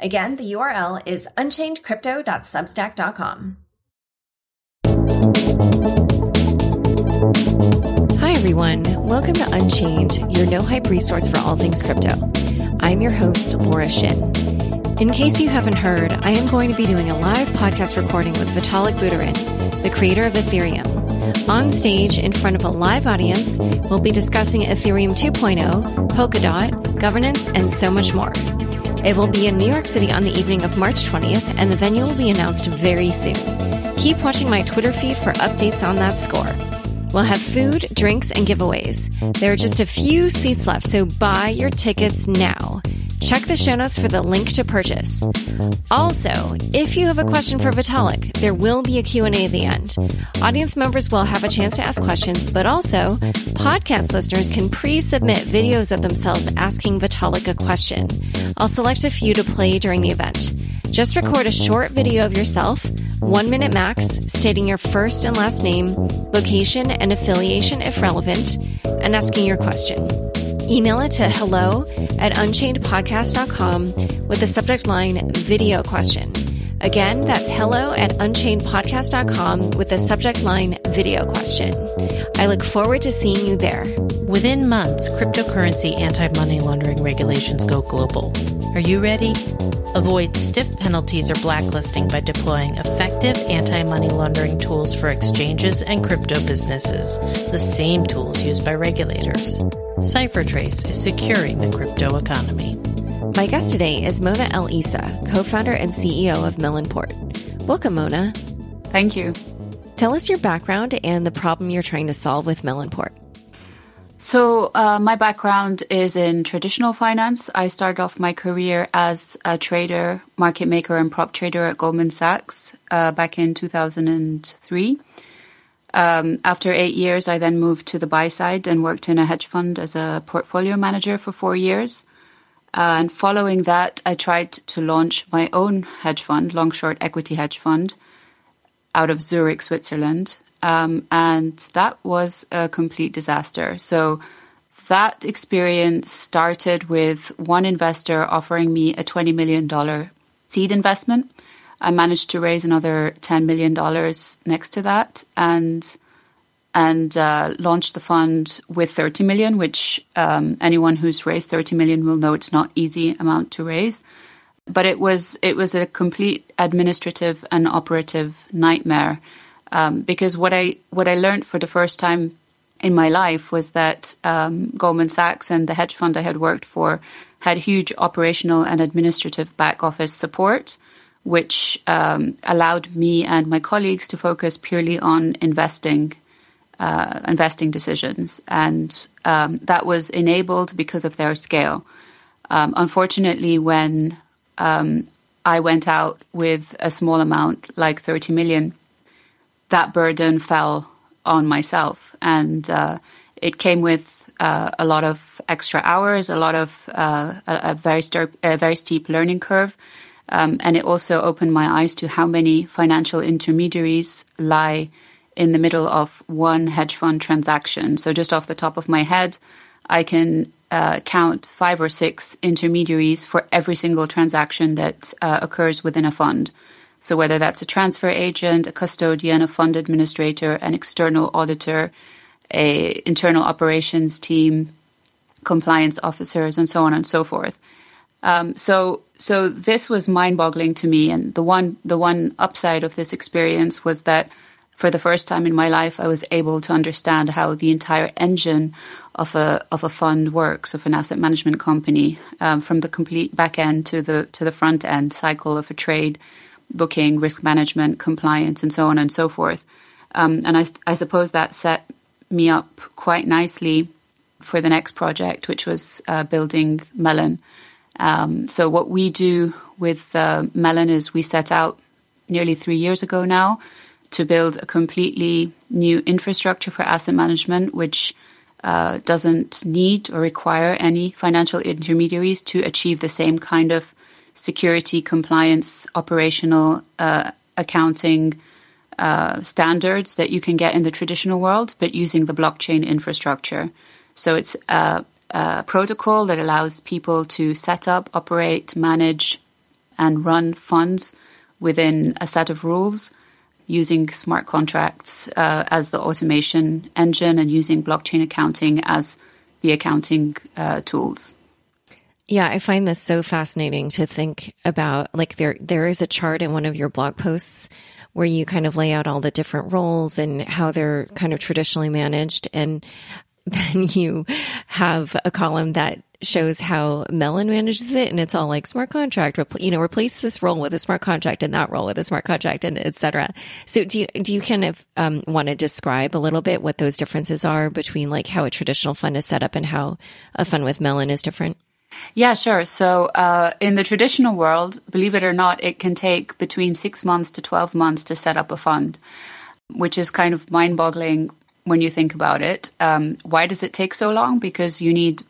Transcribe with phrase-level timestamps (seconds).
[0.00, 3.56] Again, the URL is unchainedcrypto.substack.com.
[8.20, 8.84] Hi, everyone.
[9.08, 12.10] Welcome to Unchained, your no hype resource for all things crypto.
[12.78, 14.32] I'm your host, Laura Shin.
[15.00, 18.34] In case you haven't heard, I am going to be doing a live podcast recording
[18.34, 19.34] with Vitalik Buterin,
[19.82, 20.86] the creator of Ethereum.
[21.48, 27.48] On stage, in front of a live audience, we'll be discussing Ethereum 2.0, Polkadot, governance,
[27.48, 28.32] and so much more.
[29.04, 31.76] It will be in New York City on the evening of March 20th, and the
[31.76, 33.34] venue will be announced very soon.
[33.96, 36.54] Keep watching my Twitter feed for updates on that score.
[37.12, 39.08] We'll have food, drinks, and giveaways.
[39.38, 42.82] There are just a few seats left, so buy your tickets now.
[43.20, 45.22] Check the show notes for the link to purchase.
[45.90, 49.64] Also, if you have a question for Vitalik, there will be a Q&A at the
[49.64, 49.96] end.
[50.40, 53.16] Audience members will have a chance to ask questions, but also
[53.56, 58.08] podcast listeners can pre-submit videos of themselves asking Vitalik a question.
[58.56, 60.54] I'll select a few to play during the event.
[60.90, 62.86] Just record a short video of yourself,
[63.20, 65.94] one minute max, stating your first and last name,
[66.32, 70.08] location, and affiliation if relevant, and asking your question.
[70.70, 71.86] Email it to hello
[72.18, 76.30] at unchainedpodcast.com with the subject line video question.
[76.82, 81.74] Again, that's hello at unchainedpodcast.com with the subject line video question.
[82.36, 83.86] I look forward to seeing you there.
[84.26, 88.34] Within months, cryptocurrency anti money laundering regulations go global.
[88.74, 89.32] Are you ready?
[89.94, 96.04] Avoid stiff penalties or blacklisting by deploying effective anti money laundering tools for exchanges and
[96.04, 97.18] crypto businesses,
[97.50, 99.62] the same tools used by regulators.
[99.98, 102.76] CipherTrace is securing the crypto economy.
[103.34, 105.00] My guest today is Mona El Isa,
[105.32, 107.12] co founder and CEO of Melonport.
[107.64, 108.32] Welcome, Mona.
[108.90, 109.32] Thank you.
[109.96, 113.10] Tell us your background and the problem you're trying to solve with Melonport.
[114.20, 117.50] So, uh, my background is in traditional finance.
[117.52, 122.10] I started off my career as a trader, market maker, and prop trader at Goldman
[122.10, 125.00] Sachs uh, back in 2003.
[125.94, 129.26] Um, after eight years, I then moved to the buy side and worked in a
[129.26, 132.04] hedge fund as a portfolio manager for four years.
[132.74, 137.58] And following that, I tried to launch my own hedge fund, long short equity hedge
[137.58, 137.94] fund,
[138.94, 140.36] out of Zurich, Switzerland.
[140.62, 143.78] Um, and that was a complete disaster.
[143.78, 144.20] So
[144.88, 150.10] that experience started with one investor offering me a $20 million
[150.48, 151.30] seed investment.
[151.80, 153.74] I managed to raise another $10 million
[154.46, 155.96] next to that and
[156.74, 162.04] and uh, launched the fund with 30 million, which um, anyone who's raised 30 million
[162.04, 164.04] will know it's not easy amount to raise.
[164.66, 169.18] But it was it was a complete administrative and operative nightmare
[169.72, 172.36] um, because what I what I learned for the first time
[172.80, 176.64] in my life was that um, Goldman Sachs and the hedge fund I had worked
[176.64, 177.00] for
[177.40, 180.76] had huge operational and administrative back office support,
[181.28, 186.12] which um, allowed me and my colleagues to focus purely on investing.
[186.80, 191.84] Uh, investing decisions, and um, that was enabled because of their scale.
[192.50, 194.16] Um, unfortunately, when
[194.58, 195.08] um,
[195.44, 198.74] I went out with a small amount, like 30 million,
[199.70, 200.90] that burden fell
[201.24, 202.14] on myself.
[202.20, 202.98] And uh,
[203.40, 207.74] it came with uh, a lot of extra hours, a lot of uh, a, a,
[207.74, 208.02] very
[208.42, 209.76] a very steep learning curve.
[210.30, 214.90] Um, and it also opened my eyes to how many financial intermediaries lie
[215.36, 217.96] in the middle of one hedge fund transaction.
[217.96, 219.38] So, just off the top of my head,
[219.88, 225.82] I can uh, count five or six intermediaries for every single transaction that uh, occurs
[225.82, 226.50] within a fund.
[227.00, 231.92] So whether that's a transfer agent, a custodian, a fund administrator, an external auditor,
[232.52, 234.70] a internal operations team,
[235.44, 237.58] compliance officers, and so on and so forth.
[238.22, 242.94] Um, so so this was mind-boggling to me, and the one the one upside of
[242.94, 244.30] this experience was that
[244.76, 248.12] for the first time in my life, I was able to understand how the entire
[248.16, 248.74] engine
[249.16, 253.34] of a of a fund works, of an asset management company, um, from the complete
[253.34, 256.18] back end to the to the front end cycle of a trade
[256.70, 259.64] booking, risk management, compliance, and so on and so forth.
[260.14, 261.90] Um, and I, I suppose that set
[262.30, 263.88] me up quite nicely
[264.40, 267.40] for the next project, which was uh, building Melon.
[267.98, 271.78] Um, so what we do with uh, Melon is we set out
[272.28, 273.60] nearly three years ago now
[274.10, 278.14] to build a completely new infrastructure for asset management, which
[278.64, 283.94] uh, doesn't need or require any financial intermediaries to achieve the same kind of
[284.34, 288.40] security, compliance, operational, uh, accounting
[288.98, 293.70] uh, standards that you can get in the traditional world, but using the blockchain infrastructure.
[294.14, 294.56] So it's
[295.30, 299.40] a protocol that allows people to set up, operate, manage,
[299.98, 301.14] and run funds
[301.60, 303.12] within a set of rules
[303.66, 309.18] using smart contracts uh, as the automation engine and using blockchain accounting as
[309.60, 311.34] the accounting uh, tools.
[312.26, 315.14] Yeah, I find this so fascinating to think about.
[315.14, 317.68] Like there, there is a chart in one of your blog posts
[318.12, 321.38] where you kind of lay out all the different roles and how they're kind of
[321.38, 322.48] traditionally managed.
[322.52, 322.84] And
[323.52, 324.26] then you
[324.66, 329.38] have a column that shows how Melon manages it, and it's all like smart contract,
[329.60, 332.24] you know, replace this role with a smart contract and that role with a smart
[332.24, 333.32] contract, and etc.
[333.66, 336.78] So, do you do you kind of um, want to describe a little bit what
[336.78, 339.98] those differences are between like how a traditional fund is set up and how
[340.34, 341.56] a fund with Melon is different?
[342.14, 342.64] Yeah, sure.
[342.64, 347.04] So, uh, in the traditional world, believe it or not, it can take between six
[347.04, 348.98] months to twelve months to set up a fund,
[349.72, 351.30] which is kind of mind-boggling
[351.68, 352.70] when you think about it.
[352.80, 354.38] Um, why does it take so long?
[354.38, 355.22] Because you need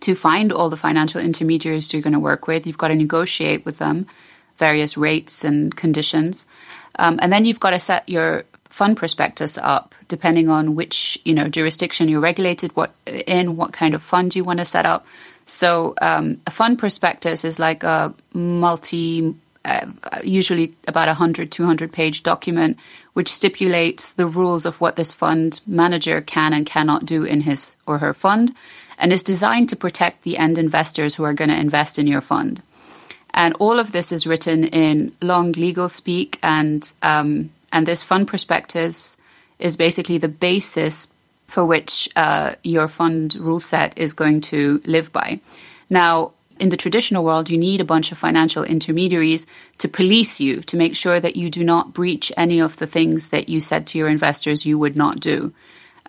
[0.00, 2.66] to find all the financial intermediaries you're going to work with.
[2.66, 4.06] You've got to negotiate with them
[4.56, 6.46] various rates and conditions.
[6.96, 8.44] Um, and then you've got to set your
[8.74, 13.94] fund prospectus up depending on which you know jurisdiction you're regulated what in what kind
[13.94, 15.06] of fund you want to set up
[15.46, 19.32] so um, a fund prospectus is like a multi
[19.64, 19.86] uh,
[20.24, 22.76] usually about a 100 200 page document
[23.14, 27.76] which stipulates the rules of what this fund manager can and cannot do in his
[27.86, 28.54] or her fund
[28.98, 32.20] and is designed to protect the end investors who are going to invest in your
[32.20, 32.62] fund.
[33.32, 38.28] And all of this is written in long legal speak, and um, and this fund
[38.28, 39.16] prospectus
[39.58, 41.08] is basically the basis
[41.48, 45.40] for which uh, your fund rule set is going to live by.
[45.90, 49.46] Now, in the traditional world, you need a bunch of financial intermediaries
[49.78, 53.30] to police you to make sure that you do not breach any of the things
[53.30, 55.52] that you said to your investors you would not do.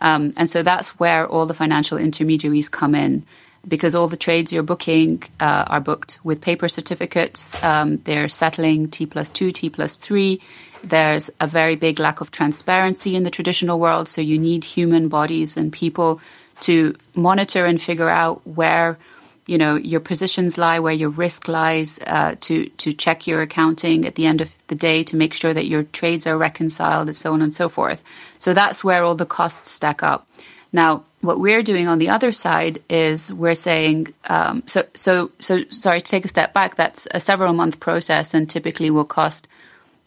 [0.02, 3.26] Um, and so that's where all the financial intermediaries come in
[3.68, 7.62] because all the trades you're booking uh, are booked with paper certificates.
[7.64, 10.42] Um, they're settling T plus two, T plus three.
[10.84, 14.08] There's a very big lack of transparency in the traditional world.
[14.08, 16.22] So you need human bodies and people
[16.62, 18.98] to monitor and figure out where
[19.46, 24.06] you know your positions lie, where your risk lies, uh, to to check your accounting
[24.06, 27.18] at the end of the day to make sure that your trades are reconciled, and
[27.18, 28.04] so on and so forth.
[28.40, 30.28] So that's where all the costs stack up.
[30.72, 35.64] Now, what we're doing on the other side is we're saying um, so so so.
[35.70, 36.76] Sorry, to take a step back.
[36.76, 39.48] That's a several month process, and typically will cost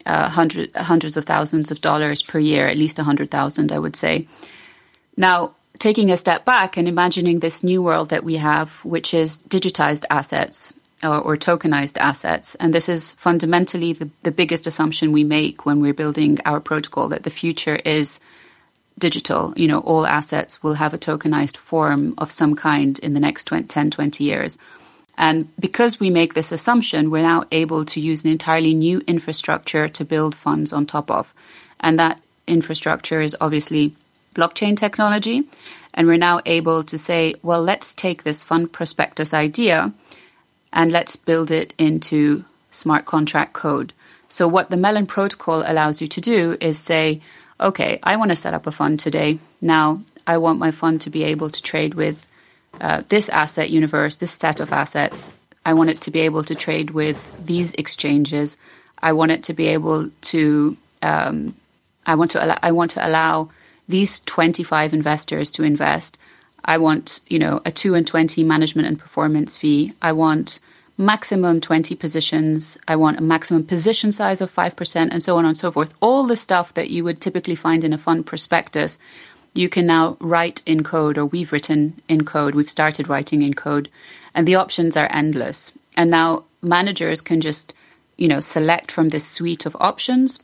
[0.06, 3.79] uh, hundred, hundreds of thousands of dollars per year, at least a hundred thousand, I
[3.79, 4.26] would say.
[5.17, 9.38] Now, taking a step back and imagining this new world that we have, which is
[9.49, 10.73] digitized assets
[11.03, 12.55] or, or tokenized assets.
[12.56, 17.09] And this is fundamentally the, the biggest assumption we make when we're building our protocol
[17.09, 18.20] that the future is
[18.99, 19.53] digital.
[19.56, 23.44] You know, all assets will have a tokenized form of some kind in the next
[23.44, 24.59] 20, 10, 20 years.
[25.17, 29.88] And because we make this assumption, we're now able to use an entirely new infrastructure
[29.88, 31.35] to build funds on top of.
[31.81, 33.95] And that infrastructure is obviously
[34.38, 35.42] blockchain technology.
[35.95, 39.92] And we're now able to say, well, let's take this fund prospectus idea
[40.73, 43.92] and let's build it into smart contract code.
[44.28, 47.21] So, what the Melon protocol allows you to do is say,
[47.59, 49.38] okay, I want to set up a fund today.
[49.61, 52.26] Now, I want my fund to be able to trade with
[52.80, 55.33] uh, this asset universe, this set of assets.
[55.64, 58.59] I want it to be able to trade with these exchanges.
[59.00, 60.76] I want it to be able to.
[61.02, 61.57] Um,
[62.07, 62.64] I want to.
[62.64, 63.50] I want to allow
[63.88, 66.18] these 25 investors to invest.
[66.64, 69.92] I want, you know, a 2 and 20 management and performance fee.
[70.02, 70.61] I want
[70.99, 72.76] maximum 20 positions.
[72.88, 75.95] I want a maximum position size of 5% and so on and so forth.
[76.00, 78.99] All the stuff that you would typically find in a fund prospectus,
[79.54, 82.54] you can now write in code or we've written in code.
[82.54, 83.88] We've started writing in code
[84.35, 85.73] and the options are endless.
[85.97, 87.75] And now managers can just,
[88.16, 90.42] you know, select from this suite of options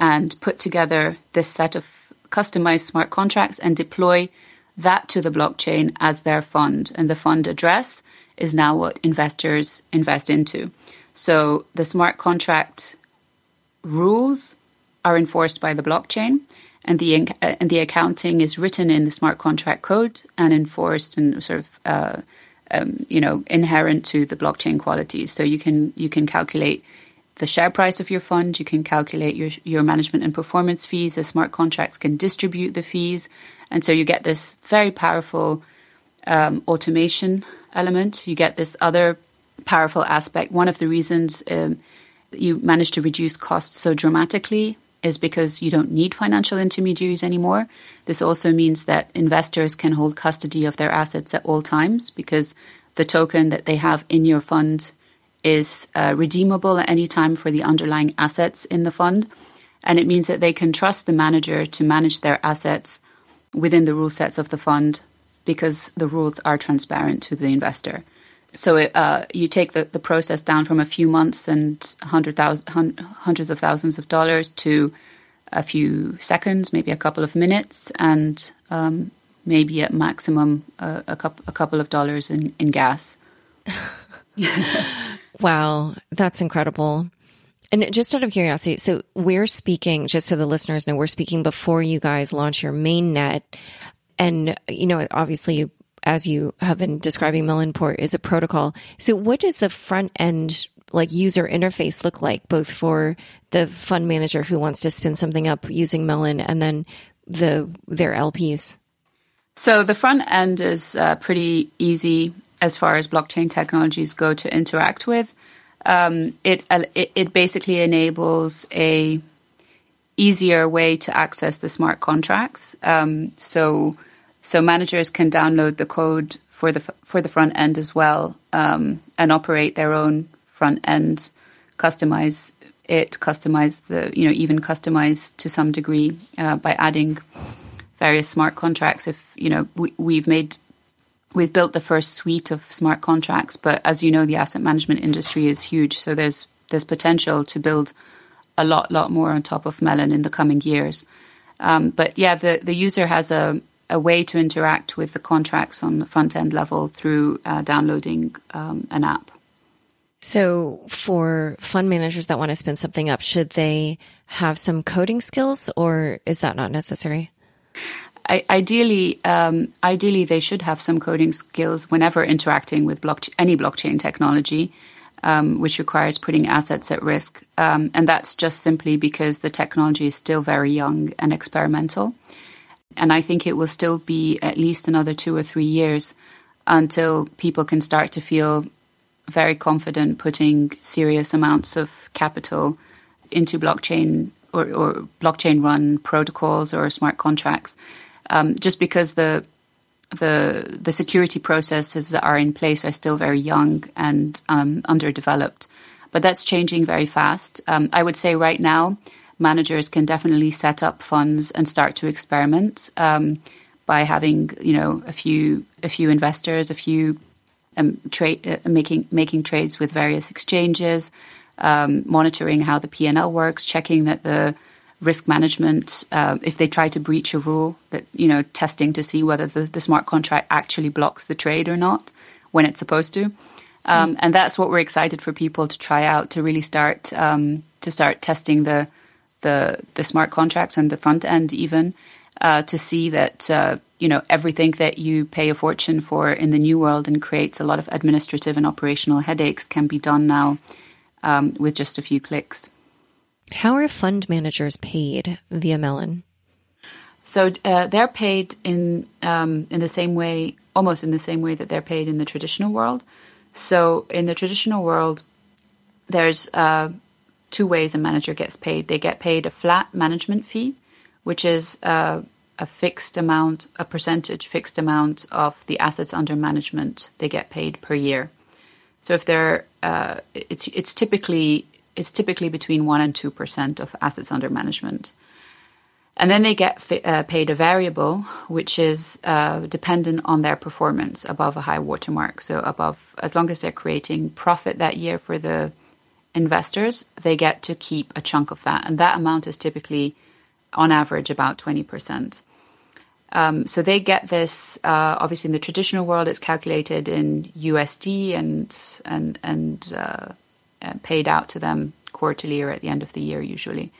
[0.00, 1.86] and put together this set of
[2.32, 4.28] customize smart contracts and deploy
[4.76, 6.90] that to the blockchain as their fund.
[6.96, 8.02] And the fund address
[8.36, 10.70] is now what investors invest into.
[11.14, 12.96] So the smart contract
[13.84, 14.56] rules
[15.04, 16.40] are enforced by the blockchain
[16.84, 21.44] and the and the accounting is written in the smart contract code and enforced and
[21.44, 22.22] sort of uh,
[22.72, 25.30] um, you know, inherent to the blockchain qualities.
[25.30, 26.84] So you can you can calculate
[27.42, 28.60] the share price of your fund.
[28.60, 31.16] You can calculate your your management and performance fees.
[31.16, 33.28] The smart contracts can distribute the fees,
[33.68, 35.60] and so you get this very powerful
[36.28, 38.28] um, automation element.
[38.28, 39.18] You get this other
[39.64, 40.52] powerful aspect.
[40.52, 41.80] One of the reasons um,
[42.30, 47.66] you manage to reduce costs so dramatically is because you don't need financial intermediaries anymore.
[48.04, 52.54] This also means that investors can hold custody of their assets at all times because
[52.94, 54.92] the token that they have in your fund
[55.44, 59.26] is uh, redeemable at any time for the underlying assets in the fund.
[59.84, 63.00] And it means that they can trust the manager to manage their assets
[63.54, 65.00] within the rule sets of the fund
[65.44, 68.04] because the rules are transparent to the investor.
[68.54, 72.36] So it, uh, you take the, the process down from a few months and hundred
[72.36, 74.92] thousand, hundreds of thousands of dollars to
[75.52, 79.10] a few seconds, maybe a couple of minutes, and um,
[79.44, 83.16] maybe at maximum uh, a, couple, a couple of dollars in, in gas.
[85.40, 87.08] wow, that's incredible.
[87.70, 91.42] And just out of curiosity, so we're speaking, just so the listeners know, we're speaking
[91.42, 93.44] before you guys launch your main net.
[94.18, 95.70] And, you know, obviously
[96.02, 98.74] as you have been describing Melonport is a protocol.
[98.98, 103.16] So what does the front end like user interface look like both for
[103.50, 106.86] the fund manager who wants to spin something up using Melon and then
[107.26, 108.76] the their LPs?
[109.56, 114.56] So the front end is uh, pretty easy as far as blockchain technologies go to
[114.56, 115.34] interact with.
[115.84, 119.20] Um, it, uh, it it basically enables a
[120.16, 122.76] easier way to access the smart contracts.
[122.84, 123.96] Um, so
[124.42, 129.02] so managers can download the code for the for the front end as well um,
[129.18, 131.30] and operate their own front end,
[131.78, 132.52] customize
[132.84, 137.18] it, customize the you know even customize to some degree uh, by adding
[137.98, 139.08] various smart contracts.
[139.08, 140.56] If you know we, we've made
[141.34, 145.00] we've built the first suite of smart contracts, but as you know, the asset management
[145.00, 147.92] industry is huge, so there's there's potential to build
[148.56, 151.04] a lot lot more on top of Melon in the coming years.
[151.60, 153.60] Um, but yeah, the the user has a
[153.90, 158.34] a way to interact with the contracts on the front end level through uh, downloading
[158.54, 159.30] um, an app.
[160.22, 165.20] So, for fund managers that want to spin something up, should they have some coding
[165.20, 167.32] skills, or is that not necessary?
[168.28, 173.56] I, ideally, um, ideally, they should have some coding skills whenever interacting with block, any
[173.56, 174.72] blockchain technology,
[175.22, 177.42] um, which requires putting assets at risk.
[177.58, 182.14] Um, and that's just simply because the technology is still very young and experimental.
[182.96, 186.14] And I think it will still be at least another two or three years
[186.66, 188.66] until people can start to feel
[189.30, 192.76] very confident putting serious amounts of capital
[193.30, 197.76] into blockchain or, or blockchain run protocols or smart contracts.
[198.30, 199.44] Um, just because the
[200.18, 205.66] the the security processes that are in place are still very young and um, underdeveloped,
[206.10, 207.60] but that's changing very fast.
[207.66, 208.96] Um, I would say right now
[209.38, 213.42] managers can definitely set up funds and start to experiment um,
[213.86, 217.18] by having you know a few a few investors, a few
[217.76, 221.10] um, trade uh, making making trades with various exchanges,
[221.58, 224.54] um, monitoring how the P and L works, checking that the
[225.02, 229.02] risk management, uh, if they try to breach a rule, that you know testing to
[229.02, 232.10] see whether the, the smart contract actually blocks the trade or not
[232.52, 233.24] when it's supposed to.
[233.84, 234.18] Um, mm.
[234.20, 237.90] And that's what we're excited for people to try out to really start um, to
[237.90, 238.88] start testing the
[239.40, 241.94] the the smart contracts and the front end even
[242.40, 246.50] uh, to see that uh, you know everything that you pay a fortune for in
[246.50, 250.26] the new world and creates a lot of administrative and operational headaches can be done
[250.26, 250.58] now
[251.22, 252.70] um, with just a few clicks.
[253.52, 256.22] How are fund managers paid via Melon?
[257.24, 261.54] So uh, they're paid in um, in the same way, almost in the same way
[261.54, 263.04] that they're paid in the traditional world.
[263.52, 265.22] So in the traditional world,
[266.08, 266.90] there's uh,
[267.50, 268.88] two ways a manager gets paid.
[268.88, 270.74] They get paid a flat management fee,
[271.22, 272.22] which is uh,
[272.58, 277.80] a fixed amount, a percentage fixed amount of the assets under management they get paid
[277.80, 278.30] per year.
[279.00, 283.94] So if they're, uh, it's it's typically it's typically between one and two percent of
[284.00, 285.12] assets under management.
[286.16, 288.18] And then they get fi- uh, paid a variable,
[288.48, 292.42] which is uh, dependent on their performance above a high watermark.
[292.42, 295.72] So above, as long as they're creating profit that year for the
[296.34, 298.86] investors, they get to keep a chunk of that.
[298.86, 300.14] And that amount is typically,
[300.74, 302.42] on average, about 20%.
[303.32, 304.78] Um, so they get this.
[304.84, 309.92] Uh, obviously, in the traditional world, it's calculated in USD and and and
[310.82, 313.92] uh, paid out to them quarterly or at the end of the year, usually.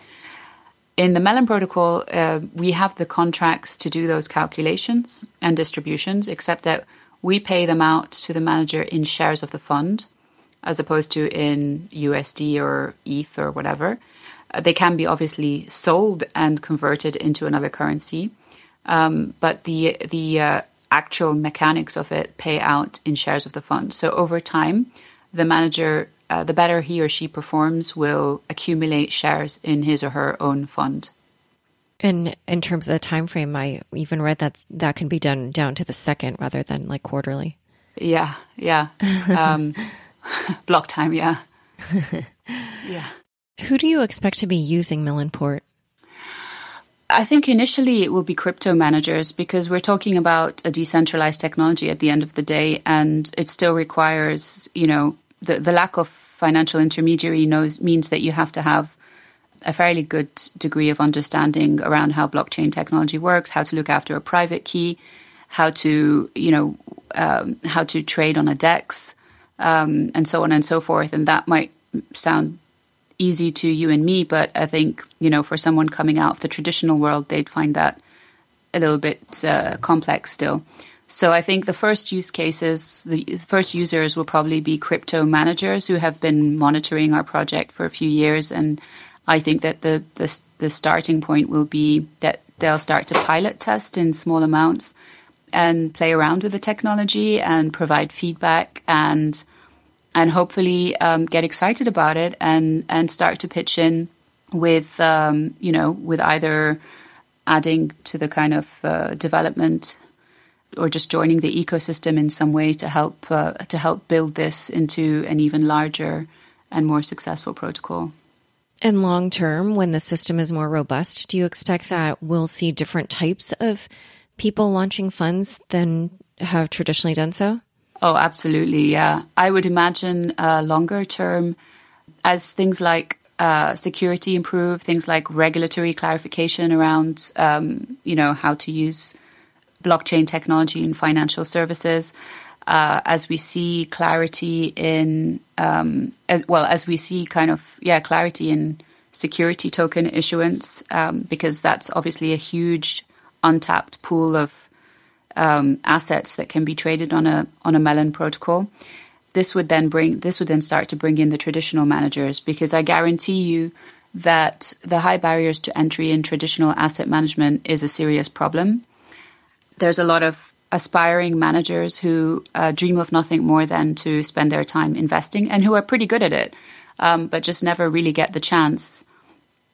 [0.97, 6.29] In the Melon protocol, uh, we have the contracts to do those calculations and distributions,
[6.29, 6.85] except that
[7.23, 10.07] we pay them out to the manager in shares of the fund,
[10.63, 13.99] as opposed to in USD or ETH or whatever.
[14.53, 18.31] Uh, they can be obviously sold and converted into another currency,
[18.85, 20.61] um, but the the uh,
[20.91, 23.93] actual mechanics of it pay out in shares of the fund.
[23.95, 24.93] So over time,
[25.33, 30.11] the manager, uh, the better he or she performs, will accumulate shares in his or
[30.11, 31.11] her own fund.
[32.01, 35.53] And in terms of the time frame, I even read that that can be done
[35.53, 37.57] down to the second rather than like quarterly.
[37.97, 38.89] Yeah, yeah.
[39.29, 39.75] Um,
[40.67, 41.39] block time, yeah.
[42.89, 43.07] yeah.
[43.69, 45.61] Who do you expect to be using Melonport?
[47.13, 51.91] I think initially it will be crypto managers because we're talking about a decentralized technology
[51.91, 55.97] at the end of the day, and it still requires, you know, the, the lack
[55.97, 58.97] of financial intermediary knows means that you have to have
[59.65, 64.17] a fairly good degree of understanding around how blockchain technology works, how to look after
[64.17, 64.99] a private key,
[65.49, 66.77] how to you know
[67.15, 69.15] um, how to trade on a DEX,
[69.59, 71.13] um, and so on and so forth.
[71.13, 71.71] And that might
[72.13, 72.59] sound
[73.19, 76.41] easy to you and me, but I think you know for someone coming out of
[76.41, 78.01] the traditional world, they'd find that
[78.75, 80.63] a little bit uh, complex still.
[81.13, 85.87] So I think the first use cases, the first users will probably be crypto managers
[85.87, 88.81] who have been monitoring our project for a few years and
[89.29, 93.61] I think that the, the, the starting point will be that they'll start to pilot
[93.61, 94.95] test in small amounts
[95.53, 99.45] and play around with the technology and provide feedback and
[100.15, 104.09] and hopefully um, get excited about it and and start to pitch in
[104.51, 106.81] with um, you know with either
[107.47, 109.99] adding to the kind of uh, development
[110.77, 114.71] or just joining the ecosystem in some way to help uh, to help build this
[114.71, 116.27] into an even larger
[116.71, 118.13] and more successful protocol.
[118.81, 122.73] And long term, when the system is more robust, do you expect that we'll see
[122.73, 123.89] different types of
[124.37, 127.61] people launching funds than have traditionally done so?
[128.01, 128.91] Oh, absolutely.
[128.91, 129.23] Yeah.
[129.37, 131.55] I would imagine uh, longer term,
[132.25, 138.55] as things like uh, security improve, things like regulatory clarification around, um, you know, how
[138.55, 139.15] to use
[139.83, 142.13] blockchain technology in financial services,
[142.67, 148.01] uh, as we see clarity in, um, as well as we see kind of yeah
[148.01, 148.81] clarity in
[149.13, 153.05] security token issuance, um, because that's obviously a huge
[153.43, 154.69] untapped pool of
[155.37, 158.69] um, assets that can be traded on a on a Melon protocol.
[159.33, 162.75] This would then bring this would then start to bring in the traditional managers because
[162.75, 163.73] I guarantee you
[164.15, 168.85] that the high barriers to entry in traditional asset management is a serious problem.
[169.79, 174.51] There's a lot of aspiring managers who uh, dream of nothing more than to spend
[174.51, 176.57] their time investing and who are pretty good at it,
[176.99, 179.05] um, but just never really get the chance.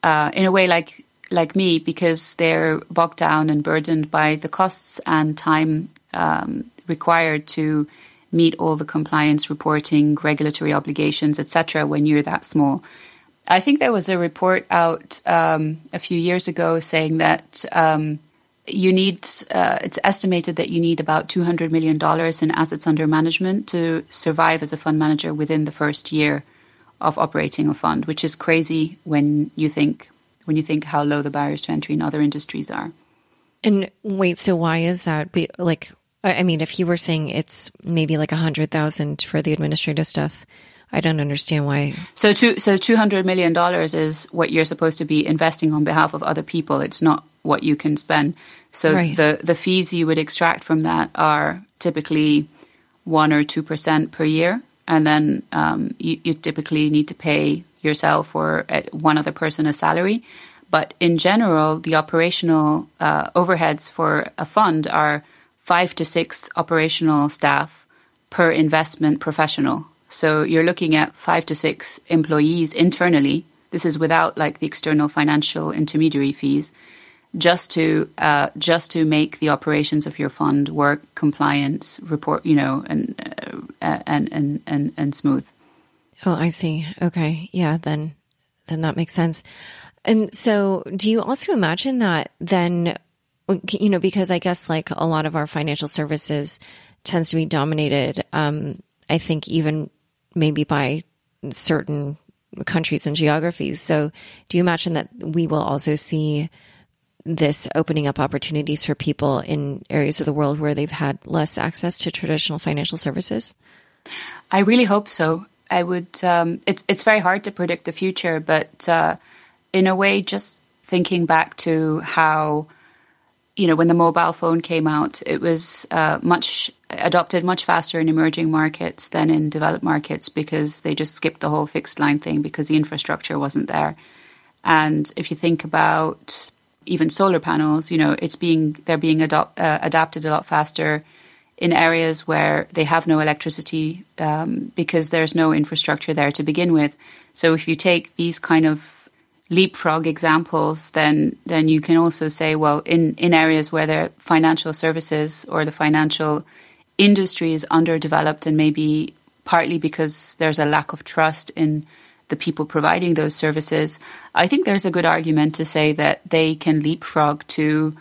[0.02, 4.48] Uh, in a way, like like me, because they're bogged down and burdened by the
[4.48, 7.86] costs and time um, required to
[8.32, 11.86] meet all the compliance reporting, regulatory obligations, etc.
[11.86, 12.82] When you're that small.
[13.46, 18.18] I think there was a report out um, a few years ago saying that um,
[18.74, 21.96] you need, uh, it's estimated that you need about $200 million
[22.42, 26.44] in assets under management to survive as a fund manager within the first year
[27.00, 30.08] of operating a fund, which is crazy when you think
[30.44, 32.90] when you think how low the barriers to entry in other industries are.
[33.62, 35.28] And wait, so why is that?
[35.58, 35.90] Like,
[36.24, 40.06] I mean, if you were saying it's maybe like a hundred thousand for the administrative
[40.06, 40.46] stuff,
[40.90, 41.92] I don't understand why.
[42.14, 45.84] So, two, so two hundred million dollars is what you're supposed to be investing on
[45.84, 46.80] behalf of other people.
[46.80, 48.34] It's not what you can spend.
[48.72, 49.16] So right.
[49.16, 52.48] the the fees you would extract from that are typically
[53.04, 57.64] one or two percent per year, and then um, you, you, typically need to pay
[57.80, 60.22] yourself or uh, one other person a salary.
[60.70, 65.24] But in general, the operational uh, overheads for a fund are
[65.64, 67.86] five to six operational staff
[68.30, 69.86] per investment professional.
[70.10, 73.44] So you're looking at five to six employees internally.
[73.70, 76.72] This is without like the external financial intermediary fees
[77.36, 82.54] just to uh, just to make the operations of your fund work compliant, report, you
[82.54, 83.14] know, and
[83.82, 85.46] uh, and and and and smooth.
[86.24, 86.86] Oh, I see.
[87.00, 88.14] Okay, yeah, then
[88.66, 89.42] then that makes sense.
[90.04, 92.96] And so, do you also imagine that then,
[93.70, 96.60] you know, because I guess like a lot of our financial services
[97.04, 99.90] tends to be dominated, um, I think even
[100.34, 101.02] maybe by
[101.50, 102.16] certain
[102.64, 103.80] countries and geographies.
[103.80, 104.10] So,
[104.48, 106.48] do you imagine that we will also see
[107.36, 111.58] this opening up opportunities for people in areas of the world where they've had less
[111.58, 113.54] access to traditional financial services?
[114.50, 115.44] I really hope so.
[115.70, 116.24] I would.
[116.24, 119.16] Um, it's it's very hard to predict the future, but uh,
[119.72, 122.68] in a way, just thinking back to how
[123.58, 127.98] you know, when the mobile phone came out, it was uh, much adopted much faster
[127.98, 132.20] in emerging markets than in developed markets because they just skipped the whole fixed line
[132.20, 133.96] thing because the infrastructure wasn't there.
[134.64, 136.50] And if you think about
[136.88, 141.04] even solar panels, you know, it's being they're being uh, adapted a lot faster
[141.56, 146.72] in areas where they have no electricity um, because there's no infrastructure there to begin
[146.72, 146.96] with.
[147.32, 149.08] So if you take these kind of
[149.50, 154.72] leapfrog examples, then then you can also say, well, in in areas where the financial
[154.72, 156.44] services or the financial
[156.96, 161.86] industry is underdeveloped, and maybe partly because there's a lack of trust in
[162.28, 163.98] the people providing those services,
[164.34, 167.94] I think there's a good argument to say that they can leapfrog to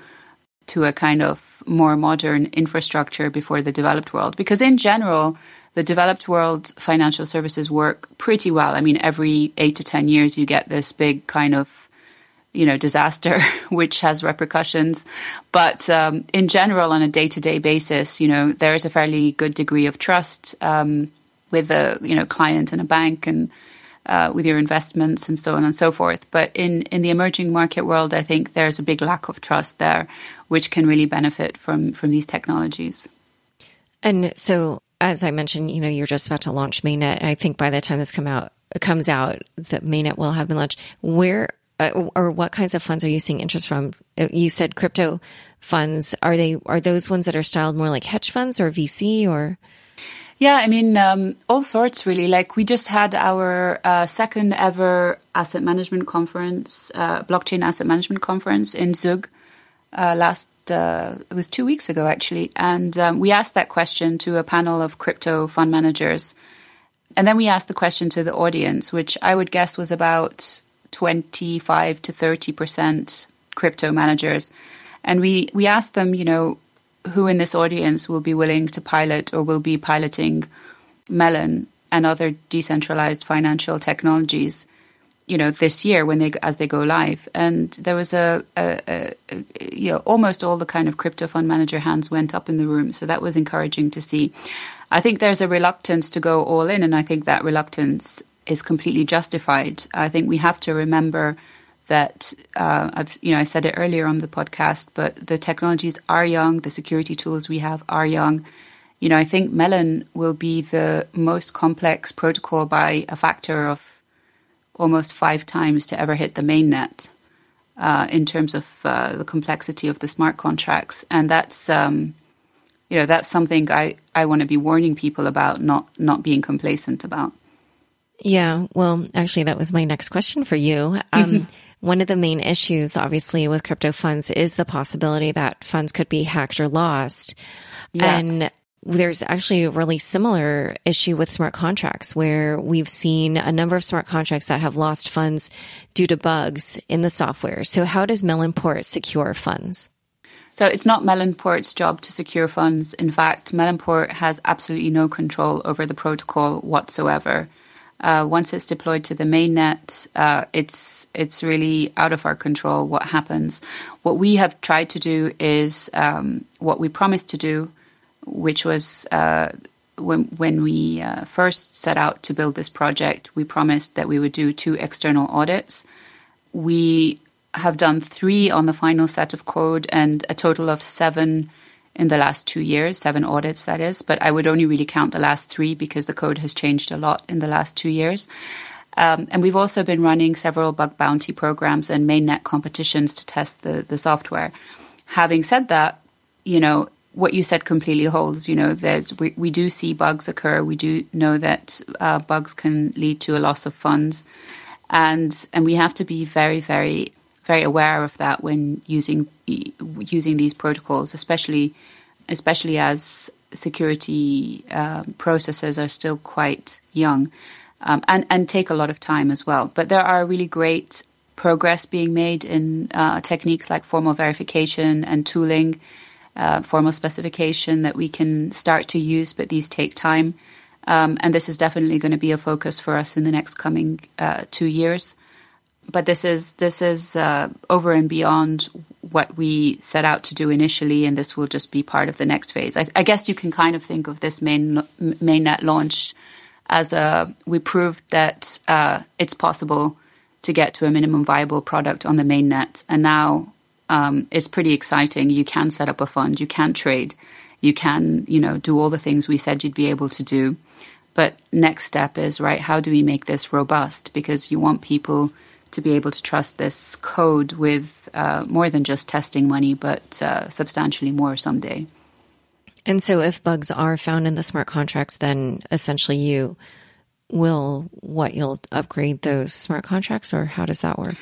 [0.68, 4.36] to a kind of more modern infrastructure before the developed world.
[4.36, 5.38] Because in general,
[5.76, 8.74] the developed world financial services work pretty well.
[8.76, 11.90] I mean, every eight to 10 years, you get this big kind of,
[12.52, 15.06] you know, disaster, which has repercussions.
[15.52, 18.90] But um, in general, on a day to day basis, you know, there is a
[18.90, 21.12] fairly good degree of trust um,
[21.52, 23.52] with a, you know, client and a bank and
[24.08, 26.26] uh, with your investments and so on and so forth.
[26.32, 29.80] But in, in the emerging market world, I think there's a big lack of trust
[29.80, 30.08] there,
[30.48, 33.08] which can really benefit from, from these technologies.
[34.04, 37.36] And so, as I mentioned, you know, you're just about to launch Mainnet, and I
[37.36, 40.80] think by the time this come out comes out, that Mainnet will have been launched.
[41.02, 43.94] Where uh, or what kinds of funds are you seeing interest from?
[44.18, 45.20] Uh, you said crypto
[45.60, 46.16] funds.
[46.22, 49.58] Are they are those ones that are styled more like hedge funds or VC or?
[50.40, 52.28] Yeah, I mean, um, all sorts really.
[52.28, 58.22] Like we just had our uh, second ever asset management conference, uh, blockchain asset management
[58.22, 59.28] conference in Zug
[59.94, 60.48] uh, last.
[60.70, 64.44] Uh, it was two weeks ago actually, and um, we asked that question to a
[64.44, 66.36] panel of crypto fund managers,
[67.16, 70.62] and then we asked the question to the audience, which I would guess was about
[70.92, 74.52] twenty-five to thirty percent crypto managers,
[75.04, 76.58] and we we asked them, you know,
[77.14, 80.44] who in this audience will be willing to pilot or will be piloting
[81.10, 84.68] Melon and other decentralized financial technologies,
[85.26, 87.30] you know, this year when they as they go live.
[87.34, 91.48] And there was a, a, a, you know almost all the kind of crypto fund
[91.48, 94.34] manager hands went up in the room, so that was encouraging to see.
[94.92, 98.62] I think there's a reluctance to go all in, and I think that reluctance is
[98.62, 99.86] completely justified.
[99.94, 101.38] I think we have to remember
[101.88, 105.98] that uh, I've, you know, I said it earlier on the podcast, but the technologies
[106.08, 108.46] are young, the security tools we have are young.
[109.00, 113.82] You know, I think Melon will be the most complex protocol by a factor of
[114.76, 117.10] almost five times to ever hit the mainnet
[117.78, 121.70] uh, in terms of uh, the complexity of the smart contracts, and that's.
[121.70, 122.14] Um,
[122.90, 126.42] you know that's something I, I want to be warning people about, not not being
[126.42, 127.34] complacent about.
[128.20, 131.00] Yeah, well, actually, that was my next question for you.
[131.14, 131.48] Um,
[131.80, 136.10] one of the main issues, obviously, with crypto funds is the possibility that funds could
[136.10, 137.36] be hacked or lost.
[137.94, 138.18] Yeah.
[138.18, 138.52] And
[138.84, 143.84] there's actually a really similar issue with smart contracts where we've seen a number of
[143.84, 145.50] smart contracts that have lost funds
[145.94, 147.64] due to bugs in the software.
[147.64, 149.90] So, how does Melonport secure funds?
[150.58, 152.96] So it's not Melonport's job to secure funds.
[152.96, 157.48] In fact, Melonport has absolutely no control over the protocol whatsoever.
[158.00, 162.88] Uh, once it's deployed to the mainnet, uh, it's it's really out of our control
[162.88, 163.62] what happens.
[164.04, 167.72] What we have tried to do is um, what we promised to do,
[168.26, 169.50] which was uh,
[169.98, 174.20] when when we uh, first set out to build this project, we promised that we
[174.20, 175.84] would do two external audits.
[176.54, 177.20] We
[177.56, 181.50] have done three on the final set of code and a total of seven
[181.98, 184.02] in the last two years, seven audits, that is.
[184.02, 186.98] But I would only really count the last three because the code has changed a
[186.98, 188.28] lot in the last two years.
[188.96, 193.64] Um, and we've also been running several bug bounty programs and mainnet competitions to test
[193.64, 194.52] the, the software.
[195.06, 196.00] Having said that,
[196.44, 198.48] you know, what you said completely holds.
[198.48, 200.64] You know, that we, we do see bugs occur.
[200.64, 204.26] We do know that uh, bugs can lead to a loss of funds.
[204.90, 207.14] And, and we have to be very, very
[207.48, 211.74] very aware of that when using using these protocols, especially
[212.30, 217.32] especially as security uh, processes are still quite young
[217.82, 219.72] um, and and take a lot of time as well.
[219.74, 221.04] But there are really great
[221.36, 225.80] progress being made in uh, techniques like formal verification and tooling,
[226.36, 230.34] uh, formal specification that we can start to use, but these take time.
[230.88, 233.56] Um, and this is definitely going to be a focus for us in the next
[233.56, 235.16] coming uh, two years
[235.92, 238.70] but this is this is uh, over and beyond
[239.12, 242.26] what we set out to do initially, and this will just be part of the
[242.26, 242.76] next phase.
[242.76, 246.14] I, I guess you can kind of think of this main mainnet launch
[246.70, 249.98] as a we proved that uh, it's possible
[250.44, 253.52] to get to a minimum viable product on the mainnet, and now
[253.90, 255.30] um, is pretty exciting.
[255.30, 257.16] You can set up a fund, you can trade,
[257.62, 260.58] you can, you know, do all the things we said you'd be able to do.
[261.14, 262.62] But next step is right.
[262.62, 264.14] How do we make this robust?
[264.14, 265.32] Because you want people
[265.78, 270.20] to be able to trust this code with uh, more than just testing money, but
[270.24, 271.86] uh, substantially more someday.
[272.84, 276.58] And so, if bugs are found in the smart contracts, then essentially you
[277.32, 281.18] will what you'll upgrade those smart contracts, or how does that work?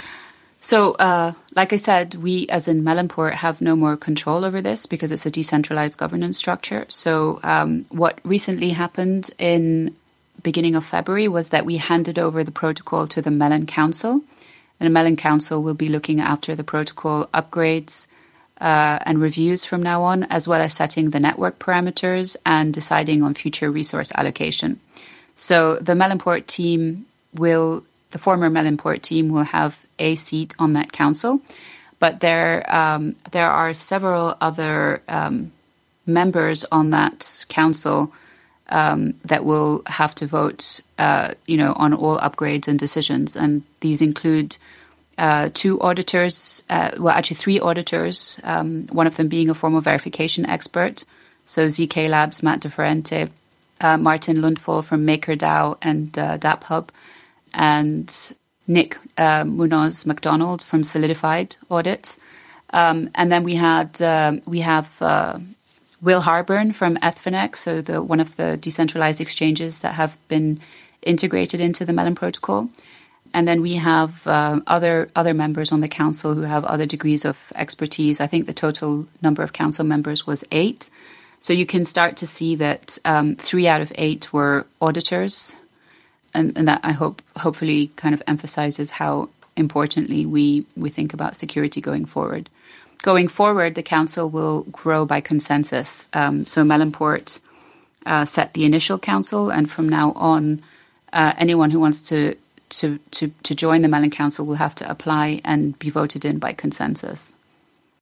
[0.61, 4.85] So, uh, like I said, we as in Melonport have no more control over this
[4.85, 6.85] because it's a decentralized governance structure.
[6.87, 9.93] So, um, what recently happened in
[10.43, 14.21] beginning of February was that we handed over the protocol to the Melon Council,
[14.79, 18.07] and the Melon Council will be looking after the protocol upgrades
[18.59, 23.23] uh, and reviews from now on, as well as setting the network parameters and deciding
[23.23, 24.79] on future resource allocation.
[25.35, 30.91] So, the Melonport team will, the former Melonport team will have a seat on that
[30.91, 31.41] council,
[31.99, 35.51] but there um, there are several other um,
[36.05, 38.13] members on that council
[38.69, 43.63] um, that will have to vote, uh, you know, on all upgrades and decisions, and
[43.79, 44.57] these include.
[45.17, 49.79] Uh, two auditors, uh, well, actually three auditors, um, one of them being a formal
[49.79, 51.05] verification expert.
[51.45, 53.29] So ZK Labs, Matt Di Ferrante,
[53.79, 56.89] uh, Martin Lundfall from MakerDAO and uh, DappHub,
[57.53, 58.33] and
[58.67, 62.17] Nick uh, Munoz McDonald from Solidified Audits.
[62.71, 65.39] Um, and then we had um, we have uh,
[66.01, 70.59] Will Harborne from Ethfinex, so the one of the decentralized exchanges that have been
[71.05, 72.69] integrated into the Melon protocol.
[73.33, 77.25] And then we have uh, other other members on the council who have other degrees
[77.25, 78.21] of expertise.
[78.21, 80.89] I think the total number of council members was eight.
[81.41, 85.55] So you can start to see that um, three out of eight were auditors
[86.33, 91.35] and, and that I hope hopefully kind of emphasizes how importantly we we think about
[91.35, 92.49] security going forward.
[93.01, 96.09] Going forward, the council will grow by consensus.
[96.13, 97.39] Um, so Melonport
[98.05, 100.63] uh, set the initial council, and from now on,
[101.15, 102.35] uh, anyone who wants to,
[102.69, 106.39] to to to join the Melon Council will have to apply and be voted in
[106.39, 107.33] by consensus.